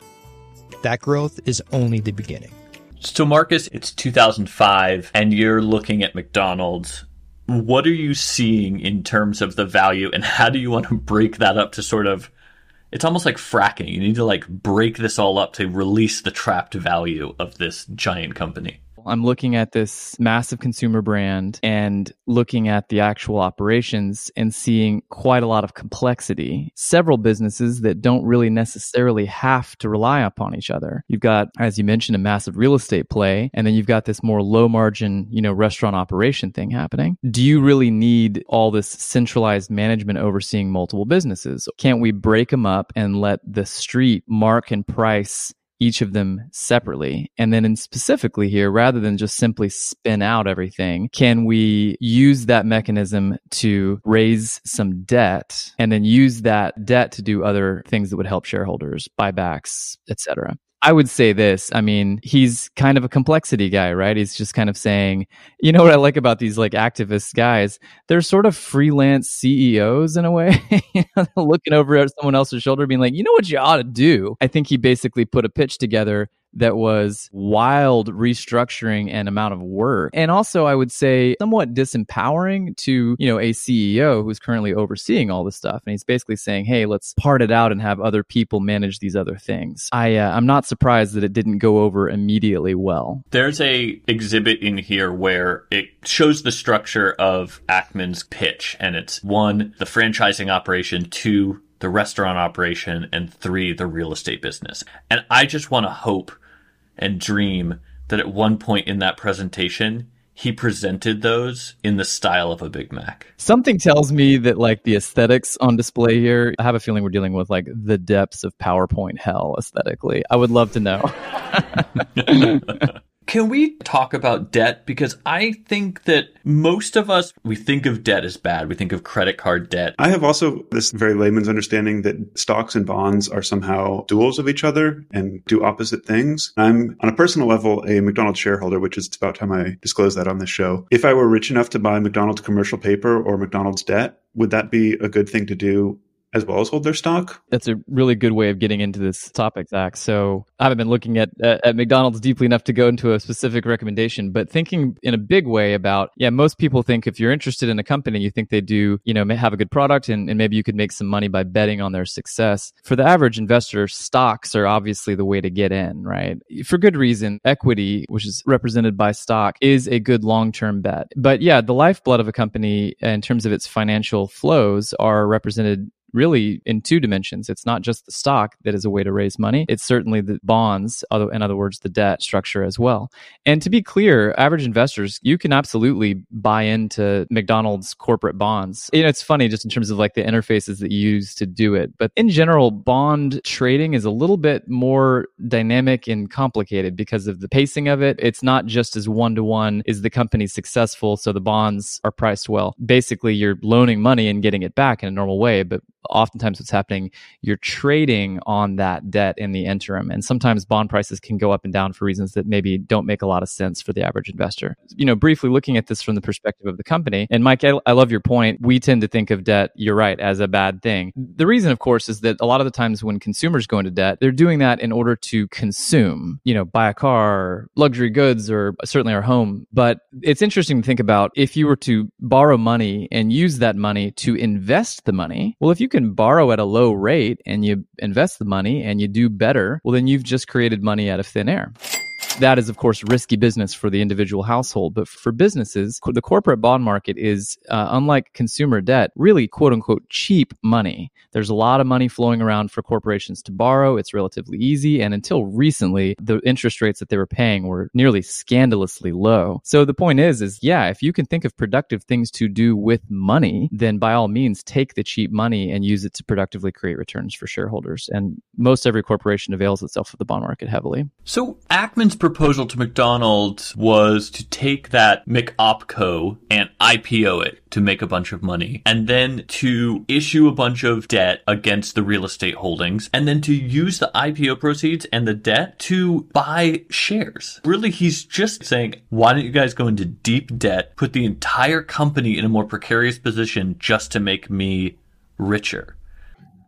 That 0.81 1.01
growth 1.01 1.41
is 1.45 1.61
only 1.73 1.99
the 1.99 2.13
beginning. 2.13 2.53
So, 3.01 3.25
Marcus, 3.25 3.67
it's 3.73 3.91
2005, 3.91 5.11
and 5.13 5.33
you're 5.33 5.61
looking 5.61 6.03
at 6.03 6.15
McDonald's. 6.15 7.03
What 7.47 7.85
are 7.85 7.93
you 7.93 8.13
seeing 8.13 8.79
in 8.79 9.03
terms 9.03 9.41
of 9.41 9.57
the 9.57 9.65
value, 9.65 10.09
and 10.13 10.23
how 10.23 10.49
do 10.49 10.57
you 10.57 10.71
want 10.71 10.87
to 10.87 10.95
break 10.95 11.39
that 11.39 11.57
up 11.57 11.73
to 11.73 11.83
sort 11.83 12.07
of 12.07 12.31
it's 12.93 13.03
almost 13.03 13.25
like 13.25 13.37
fracking. 13.37 13.91
You 13.91 13.99
need 13.99 14.15
to 14.15 14.23
like 14.23 14.47
break 14.47 14.97
this 14.97 15.17
all 15.17 15.39
up 15.39 15.53
to 15.53 15.67
release 15.67 16.21
the 16.21 16.29
trapped 16.29 16.75
value 16.75 17.33
of 17.39 17.57
this 17.57 17.85
giant 17.87 18.35
company. 18.35 18.82
I'm 19.05 19.23
looking 19.23 19.55
at 19.55 19.71
this 19.71 20.17
massive 20.19 20.59
consumer 20.59 21.01
brand 21.01 21.59
and 21.63 22.11
looking 22.27 22.67
at 22.67 22.89
the 22.89 23.01
actual 23.01 23.39
operations 23.39 24.31
and 24.35 24.53
seeing 24.53 25.03
quite 25.09 25.43
a 25.43 25.47
lot 25.47 25.63
of 25.63 25.73
complexity. 25.73 26.71
Several 26.75 27.17
businesses 27.17 27.81
that 27.81 28.01
don't 28.01 28.25
really 28.25 28.49
necessarily 28.49 29.25
have 29.25 29.75
to 29.77 29.89
rely 29.89 30.21
upon 30.21 30.55
each 30.55 30.71
other. 30.71 31.03
You've 31.07 31.21
got, 31.21 31.49
as 31.59 31.77
you 31.77 31.83
mentioned, 31.83 32.15
a 32.15 32.19
massive 32.19 32.57
real 32.57 32.75
estate 32.75 33.09
play, 33.09 33.49
and 33.53 33.65
then 33.65 33.73
you've 33.73 33.87
got 33.87 34.05
this 34.05 34.23
more 34.23 34.41
low 34.41 34.67
margin, 34.67 35.27
you 35.29 35.41
know, 35.41 35.53
restaurant 35.53 35.95
operation 35.95 36.51
thing 36.51 36.71
happening. 36.71 37.17
Do 37.29 37.43
you 37.43 37.61
really 37.61 37.91
need 37.91 38.43
all 38.47 38.71
this 38.71 38.87
centralized 38.87 39.69
management 39.69 40.19
overseeing 40.19 40.71
multiple 40.71 41.05
businesses? 41.05 41.67
Can't 41.77 42.01
we 42.01 42.11
break 42.11 42.49
them 42.49 42.65
up 42.65 42.91
and 42.95 43.19
let 43.19 43.39
the 43.45 43.65
street 43.65 44.23
mark 44.27 44.71
and 44.71 44.85
price 44.87 45.53
each 45.83 46.01
of 46.01 46.13
them 46.13 46.41
separately. 46.51 47.31
And 47.37 47.51
then 47.53 47.65
in 47.65 47.75
specifically 47.75 48.49
here, 48.49 48.71
rather 48.71 48.99
than 48.99 49.17
just 49.17 49.35
simply 49.35 49.69
spin 49.69 50.21
out 50.21 50.47
everything, 50.47 51.09
can 51.11 51.45
we 51.45 51.97
use 51.99 52.45
that 52.45 52.65
mechanism 52.65 53.37
to 53.51 53.99
raise 54.05 54.61
some 54.65 55.03
debt 55.03 55.71
and 55.77 55.91
then 55.91 56.05
use 56.05 56.43
that 56.43 56.85
debt 56.85 57.11
to 57.13 57.21
do 57.21 57.43
other 57.43 57.83
things 57.87 58.09
that 58.09 58.17
would 58.17 58.27
help 58.27 58.45
shareholders, 58.45 59.09
buybacks, 59.19 59.97
etc. 60.09 60.55
I 60.85 60.91
would 60.91 61.09
say 61.09 61.31
this. 61.31 61.71
I 61.73 61.79
mean, 61.79 62.19
he's 62.23 62.69
kind 62.75 62.97
of 62.97 63.05
a 63.05 63.09
complexity 63.09 63.69
guy, 63.69 63.93
right? 63.93 64.17
He's 64.17 64.35
just 64.35 64.53
kind 64.53 64.69
of 64.69 64.75
saying, 64.75 65.27
you 65.61 65.71
know 65.71 65.81
what 65.81 65.93
I 65.93 65.95
like 65.95 66.17
about 66.17 66.39
these 66.39 66.57
like 66.57 66.73
activist 66.73 67.35
guys? 67.35 67.79
They're 68.09 68.19
sort 68.19 68.45
of 68.45 68.53
freelance 68.53 69.29
CEOs 69.29 70.17
in 70.17 70.25
a 70.25 70.31
way, 70.31 70.61
looking 71.37 71.71
over 71.71 71.95
at 71.95 72.09
someone 72.19 72.35
else's 72.35 72.61
shoulder, 72.61 72.85
being 72.85 72.99
like, 72.99 73.13
you 73.13 73.23
know 73.23 73.31
what 73.31 73.49
you 73.49 73.57
ought 73.59 73.77
to 73.77 73.85
do? 73.85 74.35
I 74.41 74.47
think 74.47 74.67
he 74.67 74.75
basically 74.75 75.23
put 75.23 75.45
a 75.45 75.49
pitch 75.49 75.77
together 75.77 76.29
that 76.55 76.75
was 76.75 77.29
wild 77.31 78.13
restructuring 78.13 79.11
and 79.11 79.27
amount 79.27 79.53
of 79.53 79.61
work. 79.61 80.11
And 80.13 80.31
also, 80.31 80.65
I 80.65 80.75
would 80.75 80.91
say 80.91 81.35
somewhat 81.39 81.73
disempowering 81.73 82.75
to, 82.77 83.15
you 83.17 83.27
know, 83.27 83.39
a 83.39 83.51
CEO 83.51 84.23
who's 84.23 84.39
currently 84.39 84.73
overseeing 84.73 85.31
all 85.31 85.43
this 85.43 85.55
stuff. 85.55 85.83
And 85.85 85.91
he's 85.91 86.03
basically 86.03 86.35
saying, 86.35 86.65
hey, 86.65 86.85
let's 86.85 87.13
part 87.15 87.41
it 87.41 87.51
out 87.51 87.71
and 87.71 87.81
have 87.81 87.99
other 87.99 88.23
people 88.23 88.59
manage 88.59 88.99
these 88.99 89.15
other 89.15 89.35
things. 89.35 89.89
I, 89.91 90.17
uh, 90.17 90.35
I'm 90.35 90.45
not 90.45 90.65
surprised 90.65 91.13
that 91.15 91.23
it 91.23 91.33
didn't 91.33 91.59
go 91.59 91.79
over 91.79 92.09
immediately 92.09 92.75
well. 92.75 93.23
There's 93.31 93.61
a 93.61 94.01
exhibit 94.07 94.59
in 94.59 94.77
here 94.77 95.11
where 95.11 95.65
it 95.71 95.89
shows 96.03 96.43
the 96.43 96.51
structure 96.51 97.13
of 97.13 97.61
Ackman's 97.67 98.23
pitch. 98.23 98.77
And 98.79 98.95
it's 98.95 99.23
one, 99.23 99.73
the 99.79 99.85
franchising 99.85 100.49
operation, 100.49 101.09
two, 101.09 101.61
the 101.79 101.89
restaurant 101.89 102.37
operation, 102.37 103.09
and 103.11 103.33
three, 103.33 103.73
the 103.73 103.87
real 103.87 104.13
estate 104.13 104.41
business. 104.41 104.83
And 105.09 105.25
I 105.29 105.45
just 105.45 105.69
want 105.69 105.85
to 105.85 105.91
hope 105.91 106.31
and 106.97 107.19
dream 107.19 107.79
that 108.07 108.19
at 108.19 108.33
one 108.33 108.57
point 108.57 108.87
in 108.87 108.99
that 108.99 109.17
presentation, 109.17 110.09
he 110.35 110.51
presented 110.51 111.21
those 111.21 111.75
in 111.83 111.97
the 111.97 112.05
style 112.05 112.51
of 112.51 112.61
a 112.61 112.69
Big 112.69 112.91
Mac. 112.91 113.27
Something 113.37 113.77
tells 113.77 114.11
me 114.11 114.37
that 114.37 114.57
like 114.57 114.83
the 114.83 114.95
aesthetics 114.95 115.57
on 115.57 115.75
display 115.75 116.19
here, 116.19 116.55
I 116.57 116.63
have 116.63 116.75
a 116.75 116.79
feeling 116.79 117.03
we're 117.03 117.09
dealing 117.09 117.33
with 117.33 117.49
like 117.49 117.67
the 117.67 117.97
depths 117.97 118.43
of 118.43 118.57
PowerPoint 118.57 119.19
hell 119.19 119.55
aesthetically. 119.59 120.23
I 120.29 120.35
would 120.35 120.49
love 120.49 120.71
to 120.73 120.79
know. 120.79 121.01
Can 123.25 123.49
we 123.49 123.77
talk 123.77 124.13
about 124.13 124.51
debt? 124.51 124.85
Because 124.85 125.17
I 125.25 125.53
think 125.67 126.03
that 126.03 126.29
most 126.43 126.95
of 126.95 127.09
us, 127.09 127.33
we 127.43 127.55
think 127.55 127.85
of 127.85 128.03
debt 128.03 128.25
as 128.25 128.37
bad. 128.37 128.69
We 128.69 128.75
think 128.75 128.91
of 128.91 129.03
credit 129.03 129.37
card 129.37 129.69
debt. 129.69 129.95
I 129.99 130.09
have 130.09 130.23
also 130.23 130.65
this 130.71 130.91
very 130.91 131.13
layman's 131.13 131.49
understanding 131.49 132.01
that 132.03 132.37
stocks 132.37 132.75
and 132.75 132.85
bonds 132.85 133.29
are 133.29 133.41
somehow 133.41 134.05
duals 134.07 134.39
of 134.39 134.49
each 134.49 134.63
other 134.63 135.05
and 135.11 135.43
do 135.45 135.63
opposite 135.63 136.05
things. 136.05 136.53
I'm 136.57 136.97
on 137.01 137.09
a 137.09 137.15
personal 137.15 137.47
level 137.47 137.83
a 137.87 138.01
McDonald's 138.01 138.39
shareholder, 138.39 138.79
which 138.79 138.97
is 138.97 139.09
about 139.15 139.35
time 139.35 139.51
I 139.51 139.77
disclose 139.81 140.15
that 140.15 140.27
on 140.27 140.39
this 140.39 140.49
show. 140.49 140.87
If 140.91 141.05
I 141.05 141.13
were 141.13 141.27
rich 141.27 141.51
enough 141.51 141.69
to 141.71 141.79
buy 141.79 141.99
McDonald's 141.99 142.41
commercial 142.41 142.77
paper 142.77 143.21
or 143.21 143.37
McDonald's 143.37 143.83
debt, 143.83 144.19
would 144.35 144.51
that 144.51 144.71
be 144.71 144.93
a 144.93 145.09
good 145.09 145.29
thing 145.29 145.45
to 145.47 145.55
do 145.55 145.99
as 146.33 146.45
well 146.45 146.59
as 146.59 146.69
hold 146.69 146.83
their 146.83 146.93
stock. 146.93 147.41
That's 147.49 147.67
a 147.67 147.75
really 147.87 148.15
good 148.15 148.31
way 148.31 148.49
of 148.49 148.59
getting 148.59 148.81
into 148.81 148.99
this 148.99 149.29
topic, 149.31 149.69
Zach. 149.69 149.95
So 149.95 150.45
I 150.59 150.63
haven't 150.63 150.77
been 150.77 150.89
looking 150.89 151.17
at, 151.17 151.29
at, 151.41 151.65
at 151.65 151.75
McDonald's 151.75 152.19
deeply 152.19 152.45
enough 152.45 152.63
to 152.65 152.73
go 152.73 152.87
into 152.87 153.13
a 153.13 153.19
specific 153.19 153.65
recommendation, 153.65 154.31
but 154.31 154.49
thinking 154.49 154.97
in 155.03 155.13
a 155.13 155.17
big 155.17 155.47
way 155.47 155.73
about, 155.73 156.09
yeah, 156.17 156.29
most 156.29 156.57
people 156.57 156.83
think 156.83 157.07
if 157.07 157.19
you're 157.19 157.31
interested 157.31 157.69
in 157.69 157.79
a 157.79 157.83
company, 157.83 158.19
you 158.19 158.31
think 158.31 158.49
they 158.49 158.61
do, 158.61 158.99
you 159.03 159.13
know, 159.13 159.25
have 159.35 159.53
a 159.53 159.57
good 159.57 159.71
product 159.71 160.09
and, 160.09 160.29
and 160.29 160.37
maybe 160.37 160.55
you 160.55 160.63
could 160.63 160.75
make 160.75 160.91
some 160.91 161.07
money 161.07 161.27
by 161.27 161.43
betting 161.43 161.81
on 161.81 161.91
their 161.91 162.05
success. 162.05 162.73
For 162.83 162.95
the 162.95 163.03
average 163.03 163.37
investor, 163.37 163.87
stocks 163.87 164.55
are 164.55 164.65
obviously 164.65 165.15
the 165.15 165.25
way 165.25 165.41
to 165.41 165.49
get 165.49 165.71
in, 165.71 166.03
right? 166.03 166.37
For 166.65 166.77
good 166.77 166.95
reason. 166.95 167.39
Equity, 167.45 168.05
which 168.09 168.25
is 168.25 168.43
represented 168.45 168.97
by 168.97 169.11
stock, 169.11 169.57
is 169.61 169.87
a 169.87 169.99
good 169.99 170.23
long-term 170.23 170.81
bet. 170.81 171.11
But 171.15 171.41
yeah, 171.41 171.61
the 171.61 171.73
lifeblood 171.73 172.19
of 172.19 172.27
a 172.27 172.31
company 172.31 172.95
in 172.99 173.21
terms 173.21 173.45
of 173.45 173.51
its 173.51 173.67
financial 173.67 174.27
flows 174.27 174.93
are 174.99 175.27
represented 175.27 175.91
really 176.13 176.61
in 176.65 176.81
two 176.81 176.99
dimensions. 176.99 177.49
It's 177.49 177.65
not 177.65 177.81
just 177.81 178.05
the 178.05 178.11
stock 178.11 178.55
that 178.63 178.75
is 178.75 178.85
a 178.85 178.89
way 178.89 179.03
to 179.03 179.11
raise 179.11 179.39
money. 179.39 179.65
It's 179.67 179.83
certainly 179.83 180.21
the 180.21 180.39
bonds, 180.43 181.03
in 181.11 181.41
other 181.41 181.55
words, 181.55 181.79
the 181.79 181.89
debt 181.89 182.21
structure 182.21 182.63
as 182.63 182.77
well. 182.77 183.11
And 183.45 183.61
to 183.61 183.69
be 183.69 183.81
clear, 183.81 184.33
average 184.37 184.65
investors, 184.65 185.19
you 185.23 185.37
can 185.37 185.51
absolutely 185.51 186.23
buy 186.31 186.63
into 186.63 187.27
McDonald's 187.29 187.93
corporate 187.93 188.37
bonds. 188.37 188.89
You 188.93 189.03
know, 189.03 189.09
it's 189.09 189.23
funny 189.23 189.47
just 189.47 189.65
in 189.65 189.71
terms 189.71 189.89
of 189.89 189.97
like 189.97 190.13
the 190.13 190.23
interfaces 190.23 190.79
that 190.79 190.91
you 190.91 191.09
use 191.09 191.35
to 191.35 191.45
do 191.45 191.75
it. 191.75 191.97
But 191.97 192.11
in 192.15 192.29
general, 192.29 192.71
bond 192.71 193.41
trading 193.43 193.93
is 193.93 194.05
a 194.05 194.11
little 194.11 194.37
bit 194.37 194.67
more 194.69 195.27
dynamic 195.47 196.07
and 196.07 196.29
complicated 196.29 196.95
because 196.95 197.27
of 197.27 197.39
the 197.39 197.49
pacing 197.49 197.87
of 197.87 198.01
it. 198.01 198.17
It's 198.19 198.43
not 198.43 198.65
just 198.65 198.95
as 198.95 199.09
one 199.09 199.35
to 199.35 199.43
one 199.43 199.83
is 199.85 200.01
the 200.01 200.09
company 200.09 200.47
successful, 200.47 201.17
so 201.17 201.31
the 201.31 201.41
bonds 201.41 201.99
are 202.03 202.11
priced 202.11 202.49
well. 202.49 202.75
Basically, 202.85 203.33
you're 203.33 203.57
loaning 203.61 204.01
money 204.01 204.27
and 204.27 204.41
getting 204.41 204.63
it 204.63 204.75
back 204.75 205.03
in 205.03 205.07
a 205.07 205.11
normal 205.11 205.39
way, 205.39 205.63
but 205.63 205.81
oftentimes 206.09 206.59
what's 206.59 206.71
happening, 206.71 207.11
you're 207.41 207.57
trading 207.57 208.39
on 208.45 208.77
that 208.77 209.09
debt 209.09 209.35
in 209.37 209.51
the 209.51 209.65
interim. 209.65 210.09
And 210.11 210.23
sometimes 210.23 210.65
bond 210.65 210.89
prices 210.89 211.19
can 211.19 211.37
go 211.37 211.51
up 211.51 211.63
and 211.63 211.73
down 211.73 211.93
for 211.93 212.05
reasons 212.05 212.33
that 212.33 212.45
maybe 212.45 212.77
don't 212.77 213.05
make 213.05 213.21
a 213.21 213.27
lot 213.27 213.43
of 213.43 213.49
sense 213.49 213.81
for 213.81 213.93
the 213.93 214.01
average 214.01 214.29
investor. 214.29 214.75
You 214.95 215.05
know, 215.05 215.15
briefly 215.15 215.49
looking 215.49 215.77
at 215.77 215.87
this 215.87 216.01
from 216.01 216.15
the 216.15 216.21
perspective 216.21 216.67
of 216.67 216.77
the 216.77 216.83
company, 216.83 217.27
and 217.29 217.43
Mike, 217.43 217.63
I, 217.63 217.73
I 217.85 217.93
love 217.93 218.11
your 218.11 218.19
point. 218.19 218.59
We 218.61 218.79
tend 218.79 219.01
to 219.01 219.07
think 219.07 219.31
of 219.31 219.43
debt, 219.43 219.71
you're 219.75 219.95
right, 219.95 220.19
as 220.19 220.39
a 220.39 220.47
bad 220.47 220.81
thing. 220.81 221.11
The 221.15 221.47
reason, 221.47 221.71
of 221.71 221.79
course, 221.79 222.09
is 222.09 222.21
that 222.21 222.37
a 222.39 222.45
lot 222.45 222.61
of 222.61 222.65
the 222.65 222.71
times 222.71 223.03
when 223.03 223.19
consumers 223.19 223.67
go 223.67 223.79
into 223.79 223.91
debt, 223.91 224.19
they're 224.19 224.31
doing 224.31 224.59
that 224.59 224.79
in 224.79 224.91
order 224.91 225.15
to 225.15 225.47
consume, 225.49 226.39
you 226.43 226.53
know, 226.53 226.65
buy 226.65 226.89
a 226.89 226.93
car, 226.93 227.67
luxury 227.75 228.09
goods, 228.09 228.49
or 228.49 228.75
certainly 228.85 229.13
our 229.13 229.21
home. 229.21 229.67
But 229.71 229.99
it's 230.21 230.41
interesting 230.41 230.81
to 230.81 230.85
think 230.85 230.99
about 230.99 231.31
if 231.35 231.55
you 231.55 231.67
were 231.67 231.75
to 231.77 232.11
borrow 232.19 232.57
money 232.57 233.07
and 233.11 233.31
use 233.31 233.59
that 233.59 233.75
money 233.75 234.11
to 234.11 234.35
invest 234.35 235.05
the 235.05 235.13
money. 235.13 235.55
Well, 235.59 235.71
if 235.71 235.79
you 235.79 235.89
can 235.93 236.13
borrow 236.13 236.51
at 236.51 236.59
a 236.59 236.65
low 236.65 236.91
rate 236.91 237.39
and 237.45 237.63
you 237.63 237.85
invest 237.99 238.39
the 238.39 238.45
money 238.45 238.83
and 238.83 238.99
you 238.99 239.07
do 239.07 239.29
better, 239.29 239.79
well, 239.83 239.93
then 239.93 240.07
you've 240.07 240.23
just 240.23 240.47
created 240.47 240.83
money 240.83 241.09
out 241.09 241.19
of 241.19 241.27
thin 241.27 241.47
air. 241.47 241.71
That 242.39 242.57
is, 242.57 242.67
of 242.67 242.77
course, 242.77 243.03
risky 243.03 243.35
business 243.35 243.73
for 243.73 243.89
the 243.89 244.01
individual 244.01 244.43
household. 244.43 244.93
But 244.95 245.07
for 245.07 245.31
businesses, 245.31 245.99
the 246.05 246.21
corporate 246.21 246.61
bond 246.61 246.83
market 246.83 247.17
is, 247.17 247.57
uh, 247.69 247.89
unlike 247.91 248.33
consumer 248.33 248.81
debt, 248.81 249.11
really 249.15 249.47
quote 249.47 249.73
unquote 249.73 250.07
cheap 250.09 250.53
money. 250.63 251.11
There's 251.31 251.49
a 251.49 251.55
lot 251.55 251.79
of 251.79 251.87
money 251.87 252.07
flowing 252.07 252.41
around 252.41 252.71
for 252.71 252.81
corporations 252.81 253.41
to 253.43 253.51
borrow. 253.51 253.97
It's 253.97 254.13
relatively 254.13 254.57
easy. 254.57 255.01
And 255.01 255.13
until 255.13 255.45
recently, 255.45 256.15
the 256.19 256.39
interest 256.39 256.81
rates 256.81 256.99
that 256.99 257.09
they 257.09 257.17
were 257.17 257.27
paying 257.27 257.67
were 257.67 257.89
nearly 257.93 258.21
scandalously 258.21 259.11
low. 259.11 259.61
So 259.63 259.85
the 259.85 259.93
point 259.93 260.19
is, 260.19 260.41
is 260.41 260.59
yeah, 260.61 260.87
if 260.87 261.01
you 261.03 261.13
can 261.13 261.25
think 261.25 261.45
of 261.45 261.55
productive 261.55 262.03
things 262.03 262.31
to 262.31 262.47
do 262.47 262.75
with 262.75 263.01
money, 263.09 263.69
then 263.71 263.97
by 263.97 264.13
all 264.13 264.27
means, 264.27 264.63
take 264.63 264.95
the 264.95 265.03
cheap 265.03 265.31
money 265.31 265.71
and 265.71 265.85
use 265.85 266.05
it 266.05 266.13
to 266.15 266.23
productively 266.23 266.71
create 266.71 266.97
returns 266.97 267.33
for 267.33 267.47
shareholders. 267.47 268.09
And 268.11 268.41
most 268.57 268.85
every 268.85 269.03
corporation 269.03 269.53
avails 269.53 269.83
itself 269.83 270.13
of 270.13 270.19
the 270.19 270.25
bond 270.25 270.43
market 270.43 270.69
heavily. 270.69 271.09
So 271.23 271.57
Ackman's 271.69 272.15
proposal 272.23 272.65
to 272.65 272.79
McDonald's 272.79 273.75
was 273.75 274.29
to 274.29 274.47
take 274.47 274.91
that 274.91 275.27
McOpCo 275.27 276.37
and 276.49 276.69
IPO 276.79 277.45
it 277.45 277.59
to 277.71 277.81
make 277.81 278.01
a 278.01 278.07
bunch 278.07 278.31
of 278.31 278.41
money, 278.41 278.81
and 278.85 279.09
then 279.09 279.43
to 279.49 280.05
issue 280.07 280.47
a 280.47 280.53
bunch 280.53 280.85
of 280.85 281.09
debt 281.09 281.41
against 281.47 281.95
the 281.95 282.01
real 282.01 282.23
estate 282.23 282.55
holdings, 282.55 283.09
and 283.13 283.27
then 283.27 283.41
to 283.41 283.53
use 283.53 283.99
the 283.99 284.09
IPO 284.15 284.57
proceeds 284.61 285.03
and 285.11 285.27
the 285.27 285.33
debt 285.33 285.77
to 285.79 286.21
buy 286.31 286.85
shares. 286.89 287.59
Really, 287.65 287.89
he's 287.89 288.23
just 288.23 288.63
saying, 288.63 288.95
why 289.09 289.33
don't 289.33 289.43
you 289.43 289.51
guys 289.51 289.73
go 289.73 289.87
into 289.87 290.05
deep 290.05 290.57
debt, 290.57 290.95
put 290.95 291.11
the 291.11 291.25
entire 291.25 291.81
company 291.81 292.37
in 292.37 292.45
a 292.45 292.49
more 292.49 292.63
precarious 292.63 293.19
position 293.19 293.75
just 293.79 294.13
to 294.13 294.21
make 294.21 294.49
me 294.49 294.97
richer? 295.37 295.97